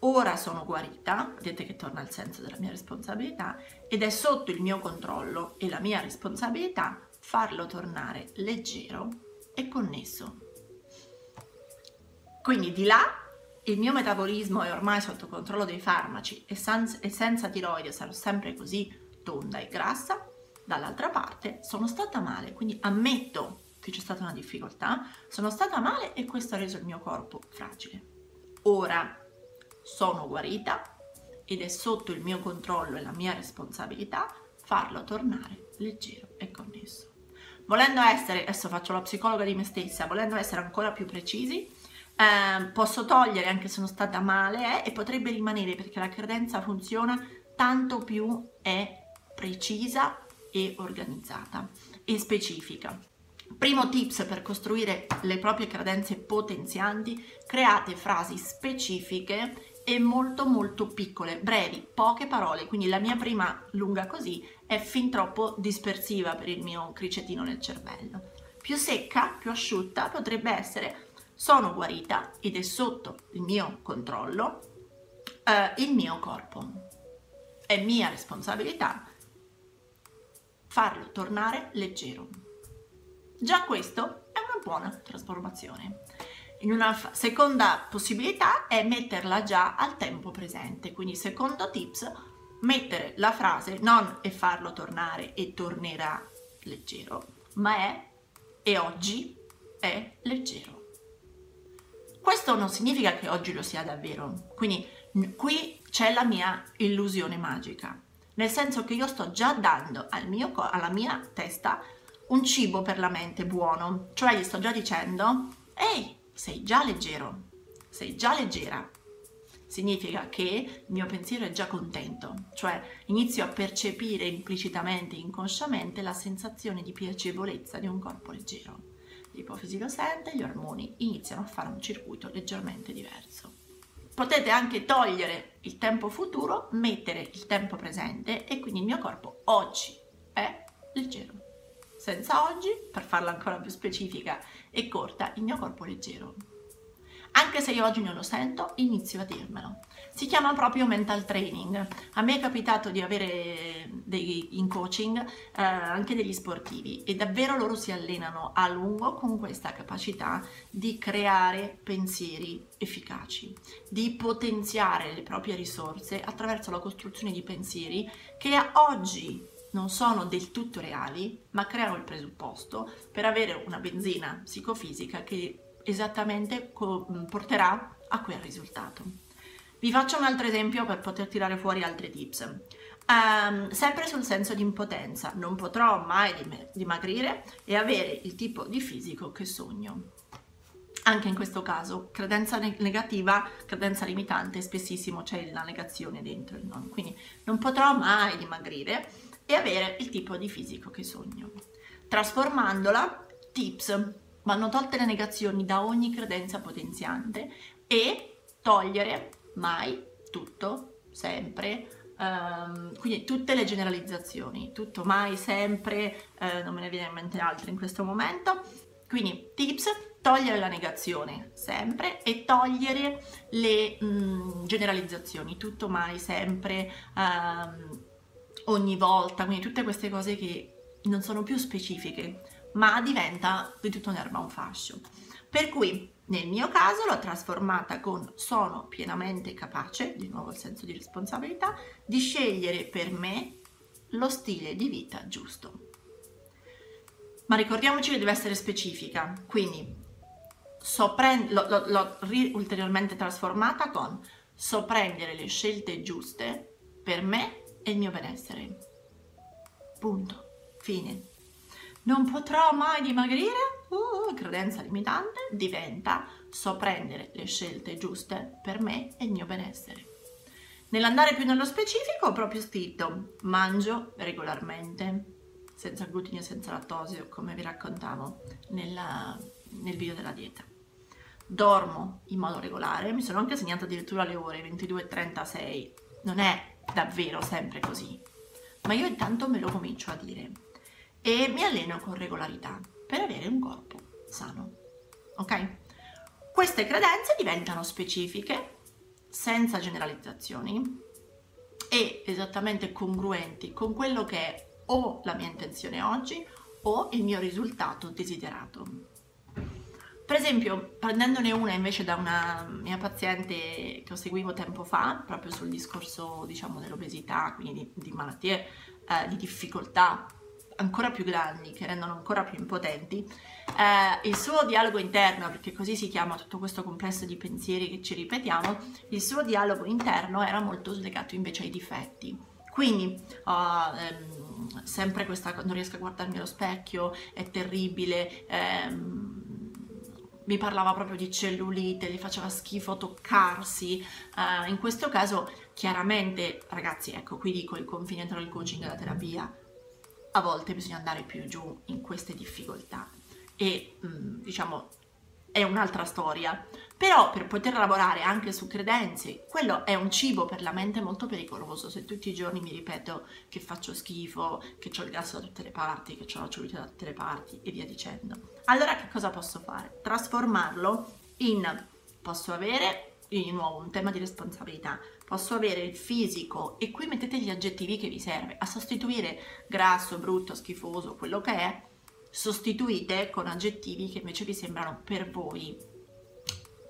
Ora 0.00 0.34
sono 0.34 0.64
guarita, 0.64 1.32
vedete 1.36 1.64
che 1.64 1.76
torna 1.76 2.00
il 2.00 2.10
senso 2.10 2.42
della 2.42 2.58
mia 2.58 2.70
responsabilità, 2.70 3.56
ed 3.88 4.02
è 4.02 4.10
sotto 4.10 4.50
il 4.50 4.60
mio 4.60 4.80
controllo 4.80 5.54
e 5.58 5.68
la 5.68 5.78
mia 5.78 6.00
responsabilità 6.00 7.06
farlo 7.20 7.66
tornare 7.66 8.32
leggero 8.34 9.08
e 9.54 9.68
connesso. 9.68 10.38
Quindi 12.42 12.72
di 12.72 12.84
là 12.84 13.04
il 13.62 13.78
mio 13.78 13.92
metabolismo 13.92 14.62
è 14.62 14.72
ormai 14.72 15.00
sotto 15.00 15.28
controllo 15.28 15.64
dei 15.64 15.78
farmaci 15.78 16.44
e, 16.48 16.56
senza, 16.56 16.98
e 16.98 17.10
senza 17.10 17.48
tiroide 17.48 17.92
sarò 17.92 18.10
sempre 18.10 18.54
così 18.54 18.92
tonda 19.22 19.58
e 19.58 19.68
grassa, 19.68 20.28
dall'altra 20.66 21.10
parte 21.10 21.60
sono 21.62 21.86
stata 21.86 22.18
male, 22.18 22.54
quindi 22.54 22.76
ammetto 22.80 23.60
che 23.84 23.90
c'è 23.90 24.00
stata 24.00 24.22
una 24.22 24.32
difficoltà, 24.32 25.06
sono 25.28 25.50
stata 25.50 25.78
male 25.78 26.14
e 26.14 26.24
questo 26.24 26.54
ha 26.54 26.58
reso 26.58 26.78
il 26.78 26.86
mio 26.86 27.00
corpo 27.00 27.42
fragile. 27.50 28.02
Ora 28.62 29.14
sono 29.82 30.26
guarita 30.26 30.96
ed 31.44 31.60
è 31.60 31.68
sotto 31.68 32.10
il 32.10 32.22
mio 32.22 32.38
controllo 32.38 32.96
e 32.96 33.02
la 33.02 33.12
mia 33.12 33.34
responsabilità 33.34 34.34
farlo 34.64 35.04
tornare 35.04 35.68
leggero 35.76 36.28
e 36.38 36.50
connesso. 36.50 37.12
Volendo 37.66 38.00
essere, 38.00 38.44
adesso 38.44 38.68
faccio 38.68 38.94
la 38.94 39.02
psicologa 39.02 39.44
di 39.44 39.54
me 39.54 39.64
stessa, 39.64 40.06
volendo 40.06 40.36
essere 40.36 40.62
ancora 40.62 40.92
più 40.92 41.04
precisi, 41.04 41.70
eh, 42.16 42.64
posso 42.72 43.04
togliere 43.04 43.48
anche 43.48 43.68
se 43.68 43.74
sono 43.74 43.86
stata 43.86 44.20
male 44.20 44.82
eh, 44.82 44.88
e 44.88 44.92
potrebbe 44.92 45.30
rimanere 45.30 45.74
perché 45.74 45.98
la 45.98 46.08
credenza 46.08 46.62
funziona 46.62 47.22
tanto 47.54 47.98
più 47.98 48.48
è 48.62 49.10
precisa 49.34 50.24
e 50.50 50.74
organizzata 50.78 51.68
e 52.02 52.18
specifica. 52.18 52.98
Primo 53.58 53.88
tips 53.88 54.24
per 54.24 54.42
costruire 54.42 55.06
le 55.22 55.38
proprie 55.38 55.66
credenze 55.66 56.16
potenzianti, 56.16 57.24
create 57.46 57.96
frasi 57.96 58.36
specifiche 58.36 59.72
e 59.84 59.98
molto 59.98 60.46
molto 60.46 60.86
piccole, 60.88 61.38
brevi, 61.38 61.86
poche 61.94 62.26
parole, 62.26 62.66
quindi 62.66 62.88
la 62.88 62.98
mia 62.98 63.16
prima 63.16 63.62
lunga 63.72 64.06
così 64.06 64.46
è 64.66 64.78
fin 64.78 65.10
troppo 65.10 65.54
dispersiva 65.58 66.34
per 66.34 66.48
il 66.48 66.62
mio 66.62 66.92
cricettino 66.92 67.42
nel 67.44 67.60
cervello. 67.60 68.32
Più 68.60 68.76
secca, 68.76 69.36
più 69.38 69.50
asciutta 69.50 70.08
potrebbe 70.08 70.50
essere 70.50 71.08
sono 71.34 71.74
guarita 71.74 72.32
ed 72.40 72.56
è 72.56 72.62
sotto 72.62 73.16
il 73.32 73.42
mio 73.42 73.80
controllo 73.82 74.60
eh, 75.44 75.82
il 75.82 75.94
mio 75.94 76.18
corpo. 76.18 76.88
È 77.66 77.82
mia 77.82 78.08
responsabilità 78.08 79.06
farlo 80.66 81.10
tornare 81.12 81.70
leggero. 81.74 82.43
Già 83.38 83.64
questo 83.64 84.26
è 84.32 84.38
una 84.38 84.62
buona 84.62 84.90
trasformazione. 84.90 86.04
In 86.60 86.72
una 86.72 86.96
seconda 87.12 87.86
possibilità 87.90 88.66
è 88.68 88.82
metterla 88.84 89.42
già 89.42 89.74
al 89.74 89.96
tempo 89.96 90.30
presente, 90.30 90.92
quindi 90.92 91.16
secondo 91.16 91.70
tips, 91.70 92.10
mettere 92.62 93.14
la 93.16 93.32
frase 93.32 93.78
non 93.82 94.18
e 94.22 94.30
farlo 94.30 94.72
tornare 94.72 95.34
e 95.34 95.52
tornerà 95.52 96.26
leggero, 96.60 97.22
ma 97.54 97.76
è 97.76 98.10
e 98.62 98.78
oggi 98.78 99.36
è 99.78 100.16
leggero. 100.22 100.82
Questo 102.22 102.56
non 102.56 102.70
significa 102.70 103.16
che 103.16 103.28
oggi 103.28 103.52
lo 103.52 103.62
sia 103.62 103.82
davvero, 103.82 104.52
quindi 104.54 104.86
qui 105.36 105.82
c'è 105.90 106.14
la 106.14 106.24
mia 106.24 106.64
illusione 106.78 107.36
magica, 107.36 108.00
nel 108.34 108.48
senso 108.48 108.84
che 108.84 108.94
io 108.94 109.06
sto 109.06 109.30
già 109.32 109.52
dando 109.52 110.06
al 110.08 110.26
mio, 110.28 110.52
alla 110.54 110.88
mia 110.88 111.20
testa 111.34 111.82
un 112.28 112.42
cibo 112.44 112.82
per 112.82 112.98
la 112.98 113.10
mente 113.10 113.44
buono, 113.44 114.10
cioè 114.14 114.38
gli 114.38 114.44
sto 114.44 114.58
già 114.58 114.72
dicendo, 114.72 115.48
ehi, 115.74 116.16
sei 116.32 116.62
già 116.62 116.84
leggero, 116.84 117.48
sei 117.88 118.16
già 118.16 118.34
leggera. 118.34 118.88
Significa 119.66 120.28
che 120.28 120.84
il 120.86 120.92
mio 120.92 121.06
pensiero 121.06 121.44
è 121.44 121.50
già 121.50 121.66
contento, 121.66 122.34
cioè 122.54 122.80
inizio 123.06 123.44
a 123.44 123.48
percepire 123.48 124.24
implicitamente, 124.24 125.16
inconsciamente 125.16 126.00
la 126.00 126.12
sensazione 126.12 126.82
di 126.82 126.92
piacevolezza 126.92 127.78
di 127.78 127.88
un 127.88 127.98
corpo 127.98 128.30
leggero. 128.30 128.92
L'ipofisi 129.32 129.78
lo 129.78 129.88
sente, 129.88 130.36
gli 130.36 130.42
ormoni 130.42 130.94
iniziano 130.98 131.42
a 131.42 131.46
fare 131.46 131.68
un 131.68 131.80
circuito 131.80 132.30
leggermente 132.32 132.92
diverso. 132.92 133.52
Potete 134.14 134.50
anche 134.50 134.84
togliere 134.84 135.56
il 135.62 135.76
tempo 135.76 136.08
futuro, 136.08 136.68
mettere 136.70 137.28
il 137.32 137.46
tempo 137.46 137.74
presente 137.74 138.46
e 138.46 138.60
quindi 138.60 138.78
il 138.78 138.86
mio 138.86 138.98
corpo 138.98 139.40
oggi 139.46 139.92
è 140.32 140.64
leggero. 140.94 141.43
Senza 142.04 142.50
oggi, 142.50 142.68
per 142.92 143.02
farla 143.02 143.30
ancora 143.30 143.56
più 143.56 143.70
specifica 143.70 144.38
e 144.68 144.88
corta, 144.88 145.32
il 145.36 145.42
mio 145.42 145.56
corpo 145.56 145.86
leggero. 145.86 146.34
Anche 147.32 147.62
se 147.62 147.72
io 147.72 147.82
oggi 147.82 148.02
non 148.02 148.12
lo 148.12 148.22
sento, 148.22 148.72
inizio 148.76 149.22
a 149.22 149.24
dirmelo. 149.24 149.78
Si 150.12 150.26
chiama 150.26 150.52
proprio 150.52 150.86
mental 150.86 151.24
training. 151.24 151.88
A 152.12 152.20
me 152.20 152.36
è 152.36 152.40
capitato 152.40 152.90
di 152.90 153.00
avere 153.00 153.88
dei, 153.90 154.58
in 154.58 154.68
coaching 154.68 155.18
eh, 155.18 155.62
anche 155.62 156.14
degli 156.14 156.34
sportivi 156.34 157.02
e 157.04 157.14
davvero 157.14 157.56
loro 157.56 157.74
si 157.74 157.90
allenano 157.90 158.52
a 158.54 158.68
lungo 158.68 159.14
con 159.14 159.38
questa 159.38 159.72
capacità 159.72 160.46
di 160.68 160.98
creare 160.98 161.80
pensieri 161.82 162.66
efficaci, 162.76 163.56
di 163.88 164.14
potenziare 164.14 165.14
le 165.14 165.22
proprie 165.22 165.54
risorse 165.54 166.20
attraverso 166.20 166.70
la 166.70 166.80
costruzione 166.80 167.32
di 167.32 167.42
pensieri 167.42 168.06
che 168.36 168.54
oggi 168.90 169.52
non 169.74 169.90
sono 169.90 170.24
del 170.24 170.50
tutto 170.50 170.80
reali, 170.80 171.40
ma 171.50 171.66
creano 171.66 171.96
il 171.96 172.02
presupposto 172.02 172.90
per 173.12 173.24
avere 173.24 173.62
una 173.66 173.78
benzina 173.78 174.40
psicofisica 174.42 175.22
che 175.22 175.58
esattamente 175.84 176.72
co- 176.72 177.06
porterà 177.28 177.96
a 178.08 178.20
quel 178.22 178.38
risultato. 178.38 179.02
Vi 179.78 179.90
faccio 179.90 180.16
un 180.16 180.24
altro 180.24 180.46
esempio 180.46 180.86
per 180.86 181.00
poter 181.00 181.28
tirare 181.28 181.56
fuori 181.56 181.82
altri 181.82 182.10
tips. 182.10 182.58
Um, 183.06 183.68
sempre 183.68 184.06
sul 184.06 184.22
senso 184.22 184.54
di 184.54 184.62
impotenza, 184.62 185.32
non 185.34 185.56
potrò 185.56 186.06
mai 186.06 186.32
dimagrire 186.72 187.44
e 187.64 187.76
avere 187.76 188.20
il 188.22 188.34
tipo 188.34 188.66
di 188.66 188.80
fisico 188.80 189.30
che 189.30 189.44
sogno. 189.44 190.12
Anche 191.06 191.28
in 191.28 191.34
questo 191.34 191.60
caso, 191.60 192.08
credenza 192.10 192.56
negativa, 192.56 193.46
credenza 193.66 194.06
limitante, 194.06 194.62
spessissimo 194.62 195.22
c'è 195.22 195.50
la 195.52 195.60
negazione 195.60 196.22
dentro 196.22 196.56
il 196.56 196.64
non. 196.64 196.88
Quindi 196.88 197.14
non 197.44 197.58
potrò 197.58 197.94
mai 197.94 198.38
dimagrire 198.38 199.06
e 199.46 199.54
avere 199.54 199.96
il 200.00 200.08
tipo 200.08 200.36
di 200.36 200.48
fisico 200.48 200.90
che 200.90 201.02
sogno. 201.02 201.52
Trasformandola, 202.08 203.26
tips, 203.52 204.12
vanno 204.42 204.68
tolte 204.68 204.98
le 204.98 205.06
negazioni 205.06 205.64
da 205.64 205.84
ogni 205.84 206.14
credenza 206.14 206.60
potenziante 206.60 207.50
e 207.86 208.42
togliere 208.62 209.30
mai 209.54 210.02
tutto, 210.30 211.00
sempre, 211.12 212.12
um, 212.18 212.96
quindi 212.98 213.24
tutte 213.24 213.54
le 213.54 213.64
generalizzazioni, 213.64 214.72
tutto, 214.72 215.04
mai, 215.04 215.36
sempre, 215.36 216.28
uh, 216.40 216.64
non 216.64 216.74
me 216.74 216.80
ne 216.80 216.88
viene 216.88 217.08
in 217.08 217.14
mente 217.14 217.38
altro 217.38 217.70
in 217.70 217.76
questo 217.76 218.04
momento. 218.04 218.62
Quindi 219.08 219.52
tips, 219.54 219.84
togliere 220.20 220.58
la 220.58 220.68
negazione 220.68 221.50
sempre 221.54 222.22
e 222.22 222.44
togliere 222.44 223.22
le 223.50 223.98
mh, 224.00 224.64
generalizzazioni, 224.64 225.56
tutto, 225.56 225.88
mai, 225.88 226.18
sempre. 226.18 226.90
Um, 227.14 228.03
ogni 228.66 228.96
volta, 228.96 229.44
quindi 229.44 229.62
tutte 229.62 229.82
queste 229.82 230.08
cose 230.08 230.36
che 230.36 230.98
non 231.04 231.22
sono 231.22 231.42
più 231.42 231.56
specifiche, 231.56 232.70
ma 232.74 233.00
diventa 233.00 233.76
di 233.80 233.90
tutto 233.90 234.10
un'erba 234.10 234.38
un 234.38 234.48
fascio. 234.48 235.00
Per 235.48 235.68
cui 235.68 236.12
nel 236.26 236.48
mio 236.48 236.68
caso 236.68 237.04
l'ho 237.06 237.18
trasformata 237.18 238.00
con 238.00 238.32
sono 238.34 238.86
pienamente 238.88 239.52
capace, 239.52 240.16
di 240.16 240.28
nuovo 240.28 240.50
il 240.50 240.56
senso 240.56 240.86
di 240.86 240.92
responsabilità, 240.92 241.74
di 242.06 242.18
scegliere 242.18 242.86
per 242.86 243.12
me 243.12 243.60
lo 244.10 244.28
stile 244.28 244.74
di 244.74 244.88
vita 244.88 245.28
giusto. 245.28 245.90
Ma 247.46 247.56
ricordiamoci 247.56 248.10
che 248.10 248.18
deve 248.18 248.30
essere 248.30 248.54
specifica, 248.54 249.34
quindi 249.46 250.02
so 250.80 251.14
prend- 251.14 251.50
l'ho, 251.50 251.68
l'ho, 251.68 251.84
l'ho 251.86 252.16
ri- 252.20 252.52
ulteriormente 252.54 253.16
trasformata 253.16 253.90
con 253.90 254.20
so 254.54 254.84
prendere 254.84 255.34
le 255.34 255.46
scelte 255.46 256.02
giuste 256.02 256.76
per 257.02 257.22
me 257.22 257.63
e 257.84 257.90
il 257.92 257.98
mio 257.98 258.10
benessere. 258.10 258.78
Punto. 260.00 260.42
Fine. 260.80 261.22
Non 262.04 262.30
potrò 262.30 262.72
mai 262.72 263.02
dimagrire? 263.02 263.86
Uh, 263.88 264.34
credenza 264.34 264.82
limitante 264.82 265.48
diventa 265.52 266.26
so 266.50 266.76
prendere 266.76 267.30
le 267.34 267.46
scelte 267.46 267.96
giuste 267.96 268.58
per 268.62 268.80
me 268.80 269.14
e 269.16 269.24
il 269.24 269.32
mio 269.32 269.46
benessere. 269.46 270.12
Nell'andare 270.88 271.34
più 271.34 271.44
nello 271.44 271.64
specifico 271.64 272.26
ho 272.26 272.32
proprio 272.32 272.60
scritto 272.60 273.34
mangio 273.42 274.12
regolarmente, 274.16 275.24
senza 275.74 276.04
glutine 276.04 276.42
senza 276.42 276.72
lattosio, 276.72 277.28
come 277.28 277.54
vi 277.54 277.62
raccontavo 277.62 278.42
nella, 278.70 279.38
nel 279.70 279.96
video 279.96 280.14
della 280.14 280.32
dieta. 280.32 280.62
Dormo 281.46 282.22
in 282.26 282.38
modo 282.38 282.60
regolare, 282.60 283.12
mi 283.12 283.22
sono 283.22 283.38
anche 283.38 283.56
segnata 283.56 283.84
addirittura 283.84 284.24
le 284.24 284.36
ore 284.36 284.62
22.36, 284.62 285.92
non 286.24 286.38
è 286.38 286.73
davvero 286.92 287.40
sempre 287.42 287.80
così, 287.80 288.20
ma 288.82 288.94
io 288.94 289.06
intanto 289.06 289.48
me 289.48 289.58
lo 289.58 289.70
comincio 289.70 290.10
a 290.10 290.16
dire 290.16 290.50
e 291.22 291.48
mi 291.48 291.64
alleno 291.64 291.98
con 292.00 292.14
regolarità 292.14 292.78
per 293.06 293.20
avere 293.20 293.46
un 293.46 293.60
corpo 293.60 293.98
sano. 294.28 294.72
Ok? 295.36 295.76
Queste 296.52 296.86
credenze 296.86 297.34
diventano 297.38 297.82
specifiche, 297.82 298.78
senza 299.28 299.80
generalizzazioni 299.80 301.02
e 301.88 302.22
esattamente 302.26 302.92
congruenti 302.92 303.72
con 303.72 303.94
quello 303.94 304.24
che 304.24 304.36
è 304.36 304.66
o 304.86 305.20
la 305.24 305.34
mia 305.34 305.48
intenzione 305.48 306.02
oggi 306.02 306.46
o 306.82 307.08
il 307.12 307.24
mio 307.24 307.40
risultato 307.40 308.10
desiderato. 308.10 309.12
Per 310.26 310.36
esempio, 310.36 310.96
prendendone 310.98 311.52
una 311.52 311.72
invece 311.72 312.02
da 312.02 312.14
una 312.14 312.66
mia 312.68 312.96
paziente 312.96 314.02
che 314.04 314.12
ho 314.12 314.16
seguito 314.16 314.54
tempo 314.54 314.82
fa, 314.82 315.22
proprio 315.26 315.52
sul 315.52 315.68
discorso, 315.68 316.44
diciamo, 316.46 316.80
dell'obesità, 316.80 317.52
quindi 317.54 317.92
di, 317.92 317.92
di 317.94 318.10
malattie, 318.10 318.66
eh, 319.06 319.28
di 319.28 319.36
difficoltà 319.36 320.26
ancora 320.76 321.10
più 321.10 321.24
grandi, 321.24 321.72
che 321.72 321.86
rendono 321.86 322.12
ancora 322.12 322.42
più 322.42 322.58
impotenti, 322.58 323.18
eh, 323.76 324.28
il 324.28 324.34
suo 324.34 324.64
dialogo 324.64 324.98
interno, 324.98 325.50
perché 325.50 325.72
così 325.72 325.94
si 325.94 326.08
chiama 326.08 326.36
tutto 326.36 326.58
questo 326.58 326.82
complesso 326.82 327.26
di 327.26 327.36
pensieri 327.36 327.90
che 327.90 328.02
ci 328.02 328.14
ripetiamo, 328.14 328.78
il 329.10 329.20
suo 329.20 329.42
dialogo 329.42 329.84
interno 329.84 330.42
era 330.42 330.60
molto 330.60 330.94
slegato 330.94 331.34
invece 331.34 331.64
ai 331.64 331.70
difetti. 331.70 332.52
Quindi 332.74 333.22
uh, 333.44 333.96
ehm, 333.96 334.82
sempre 334.82 335.26
questa, 335.26 335.54
non 335.62 335.74
riesco 335.74 335.94
a 335.94 336.00
guardarmi 336.00 336.36
allo 336.36 336.44
specchio, 336.44 337.12
è 337.32 337.48
terribile, 337.48 338.46
ehm, 338.48 339.53
mi 340.46 340.58
parlava 340.58 340.92
proprio 340.94 341.16
di 341.16 341.30
cellulite, 341.30 342.10
gli 342.10 342.18
faceva 342.18 342.48
schifo 342.48 342.96
toccarsi. 342.96 344.04
Uh, 344.36 344.68
in 344.68 344.78
questo 344.78 345.08
caso, 345.08 345.50
chiaramente, 345.74 346.62
ragazzi, 346.68 347.12
ecco, 347.12 347.38
qui 347.38 347.52
dico 347.52 347.76
il 347.76 347.84
confine 347.84 348.26
tra 348.26 348.40
il 348.40 348.48
coaching 348.48 348.82
e 348.82 348.86
la 348.86 348.94
terapia. 348.94 349.58
A 350.32 350.40
volte 350.40 350.74
bisogna 350.74 350.96
andare 350.96 351.22
più 351.22 351.46
giù 351.46 351.82
in 351.86 352.00
queste 352.00 352.34
difficoltà 352.34 353.08
e 353.56 353.96
mh, 354.00 354.06
mm, 354.06 354.42
diciamo 354.42 354.88
è 355.54 355.62
un'altra 355.62 356.04
storia. 356.04 356.66
Però 356.96 357.30
per 357.30 357.46
poter 357.46 357.74
lavorare 357.74 358.22
anche 358.22 358.52
su 358.52 358.66
credenze, 358.66 359.44
quello 359.48 359.84
è 359.84 359.94
un 359.94 360.10
cibo 360.10 360.44
per 360.44 360.62
la 360.62 360.72
mente 360.72 361.00
molto 361.00 361.26
pericoloso. 361.26 361.90
Se 361.90 362.04
tutti 362.04 362.28
i 362.28 362.34
giorni 362.34 362.60
mi 362.60 362.70
ripeto 362.70 363.26
che 363.48 363.58
faccio 363.60 363.92
schifo, 363.92 364.62
che 364.78 364.90
ho 364.96 365.02
il 365.02 365.10
gas 365.10 365.32
da 365.32 365.40
tutte 365.40 365.64
le 365.64 365.70
parti, 365.70 366.16
che 366.16 366.24
ho 366.38 366.40
la 366.40 366.48
cellulite 366.48 366.78
da 366.78 366.86
tutte 366.86 367.04
le 367.04 367.12
parti 367.12 367.60
e 367.62 367.70
via 367.72 367.84
dicendo. 367.84 368.52
Allora 368.66 368.94
che 368.96 369.08
cosa 369.10 369.30
posso 369.30 369.60
fare? 369.60 370.00
Trasformarlo 370.02 371.18
in 371.38 371.86
posso 372.22 372.52
avere 372.52 373.16
di 373.28 373.50
nuovo 373.50 373.78
un 373.78 373.90
tema 373.90 374.10
di 374.10 374.18
responsabilità. 374.20 374.98
Posso 375.26 375.54
avere 375.54 375.80
il 375.80 375.96
fisico 375.96 376.78
e 376.78 376.90
qui 376.90 377.06
mettete 377.06 377.38
gli 377.38 377.50
aggettivi 377.50 377.96
che 377.96 378.08
vi 378.08 378.20
serve 378.20 378.56
a 378.58 378.66
sostituire 378.66 379.38
grasso, 379.68 380.18
brutto, 380.18 380.54
schifoso, 380.54 381.16
quello 381.16 381.40
che 381.40 381.52
è 381.52 381.82
sostituite 382.30 383.30
con 383.30 383.46
aggettivi 383.46 384.08
che 384.08 384.18
invece 384.18 384.44
vi 384.44 384.54
sembrano 384.54 385.00
per 385.04 385.30
voi 385.30 385.92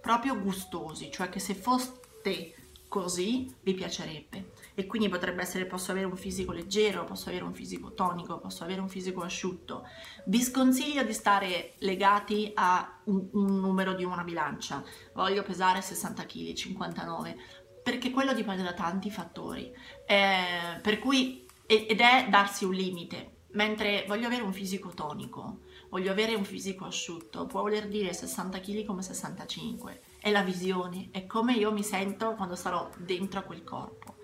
proprio 0.04 0.38
gustosi, 0.38 1.10
cioè 1.10 1.30
che 1.30 1.40
se 1.40 1.54
foste 1.54 2.54
così 2.88 3.52
vi 3.62 3.72
piacerebbe 3.72 4.52
e 4.74 4.84
quindi 4.86 5.08
potrebbe 5.08 5.40
essere 5.40 5.64
posso 5.64 5.92
avere 5.92 6.06
un 6.06 6.16
fisico 6.16 6.52
leggero, 6.52 7.04
posso 7.04 7.30
avere 7.30 7.44
un 7.44 7.54
fisico 7.54 7.94
tonico, 7.94 8.38
posso 8.38 8.64
avere 8.64 8.82
un 8.82 8.88
fisico 8.90 9.22
asciutto. 9.22 9.88
Vi 10.26 10.42
sconsiglio 10.42 11.02
di 11.02 11.14
stare 11.14 11.72
legati 11.78 12.52
a 12.54 13.00
un, 13.04 13.28
un 13.32 13.60
numero 13.60 13.94
di 13.94 14.04
una 14.04 14.22
bilancia. 14.24 14.84
Voglio 15.14 15.42
pesare 15.42 15.80
60 15.80 16.26
kg, 16.26 16.52
59, 16.52 17.36
perché 17.82 18.10
quello 18.10 18.34
dipende 18.34 18.62
da 18.62 18.74
tanti 18.74 19.10
fattori. 19.10 19.72
Eh, 20.06 20.78
per 20.82 20.98
cui 20.98 21.46
ed 21.66 21.98
è 21.98 22.26
darsi 22.28 22.64
un 22.64 22.74
limite. 22.74 23.30
Mentre 23.52 24.04
voglio 24.06 24.26
avere 24.26 24.42
un 24.42 24.52
fisico 24.52 24.90
tonico, 24.90 25.60
voglio 25.94 26.10
avere 26.10 26.34
un 26.34 26.44
fisico 26.44 26.86
asciutto, 26.86 27.46
può 27.46 27.60
voler 27.60 27.86
dire 27.86 28.12
60 28.12 28.58
kg 28.58 28.84
come 28.84 29.00
65. 29.00 30.00
È 30.18 30.28
la 30.32 30.42
visione, 30.42 31.10
è 31.12 31.24
come 31.24 31.52
io 31.54 31.70
mi 31.70 31.84
sento 31.84 32.34
quando 32.34 32.56
sarò 32.56 32.90
dentro 32.96 33.38
a 33.38 33.44
quel 33.44 33.62
corpo. 33.62 34.16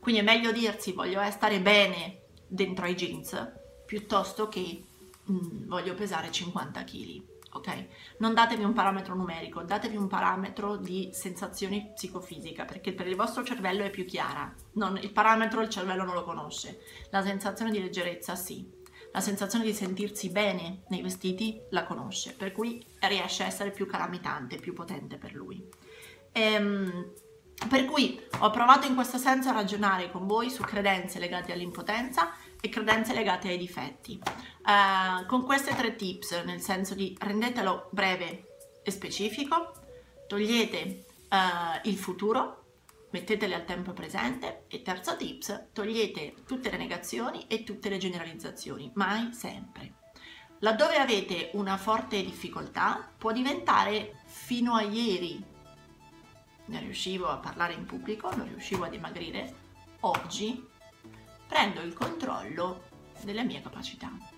Quindi 0.00 0.22
è 0.22 0.24
meglio 0.24 0.52
dirsi 0.52 0.92
voglio 0.92 1.20
stare 1.30 1.60
bene 1.60 2.22
dentro 2.46 2.86
ai 2.86 2.94
jeans 2.94 3.36
piuttosto 3.84 4.48
che 4.48 4.82
mm, 5.30 5.68
voglio 5.68 5.92
pesare 5.92 6.32
50 6.32 6.84
kg. 6.84 7.22
Ok? 7.52 7.86
Non 8.20 8.32
datevi 8.32 8.64
un 8.64 8.72
parametro 8.72 9.14
numerico, 9.14 9.62
datevi 9.62 9.96
un 9.96 10.06
parametro 10.06 10.76
di 10.76 11.10
sensazioni 11.12 11.90
psicofisica, 11.94 12.64
perché 12.64 12.94
per 12.94 13.06
il 13.06 13.16
vostro 13.16 13.44
cervello 13.44 13.84
è 13.84 13.90
più 13.90 14.06
chiara. 14.06 14.50
Non, 14.72 14.96
il 14.96 15.10
parametro 15.10 15.60
il 15.60 15.68
cervello 15.68 16.04
non 16.04 16.14
lo 16.14 16.24
conosce. 16.24 16.80
La 17.10 17.22
sensazione 17.22 17.70
di 17.70 17.80
leggerezza 17.80 18.34
sì. 18.34 18.76
La 19.12 19.20
sensazione 19.20 19.64
di 19.64 19.72
sentirsi 19.72 20.28
bene 20.30 20.82
nei 20.88 21.02
vestiti 21.02 21.60
la 21.70 21.84
conosce, 21.84 22.34
per 22.34 22.52
cui 22.52 22.84
riesce 23.00 23.42
a 23.42 23.46
essere 23.46 23.70
più 23.70 23.86
calamitante, 23.86 24.56
più 24.56 24.74
potente 24.74 25.16
per 25.16 25.34
lui. 25.34 25.66
Ehm, 26.32 27.12
per 27.68 27.86
cui 27.86 28.20
ho 28.38 28.50
provato 28.50 28.86
in 28.86 28.94
questo 28.94 29.18
senso 29.18 29.48
a 29.48 29.52
ragionare 29.52 30.10
con 30.10 30.26
voi 30.26 30.48
su 30.48 30.62
credenze 30.62 31.18
legate 31.18 31.52
all'impotenza 31.52 32.32
e 32.60 32.68
credenze 32.68 33.12
legate 33.12 33.48
ai 33.48 33.58
difetti. 33.58 34.20
Uh, 34.64 35.26
con 35.26 35.44
queste 35.44 35.74
tre 35.74 35.96
tips, 35.96 36.42
nel 36.44 36.60
senso 36.60 36.94
di 36.94 37.16
rendetelo 37.18 37.88
breve 37.90 38.58
e 38.84 38.90
specifico, 38.90 39.72
togliete 40.28 41.04
uh, 41.30 41.88
il 41.88 41.96
futuro, 41.96 42.57
mettetele 43.10 43.54
al 43.54 43.64
tempo 43.64 43.92
presente 43.92 44.64
e 44.68 44.82
terzo 44.82 45.16
tips, 45.16 45.68
togliete 45.72 46.34
tutte 46.46 46.70
le 46.70 46.76
negazioni 46.76 47.46
e 47.46 47.64
tutte 47.64 47.88
le 47.88 47.98
generalizzazioni, 47.98 48.90
mai 48.94 49.32
sempre. 49.32 49.94
Laddove 50.60 50.96
avete 50.96 51.50
una 51.54 51.76
forte 51.76 52.22
difficoltà 52.22 53.12
può 53.16 53.32
diventare 53.32 54.22
fino 54.26 54.74
a 54.74 54.82
ieri 54.82 55.56
non 56.68 56.80
riuscivo 56.80 57.28
a 57.28 57.38
parlare 57.38 57.72
in 57.74 57.84
pubblico, 57.84 58.34
non 58.34 58.46
riuscivo 58.48 58.84
a 58.84 58.88
dimagrire, 58.88 59.54
oggi 60.00 60.66
prendo 61.46 61.80
il 61.80 61.94
controllo 61.94 62.84
delle 63.22 63.44
mie 63.44 63.62
capacità. 63.62 64.37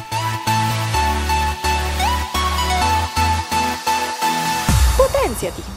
соседей. 5.41 5.70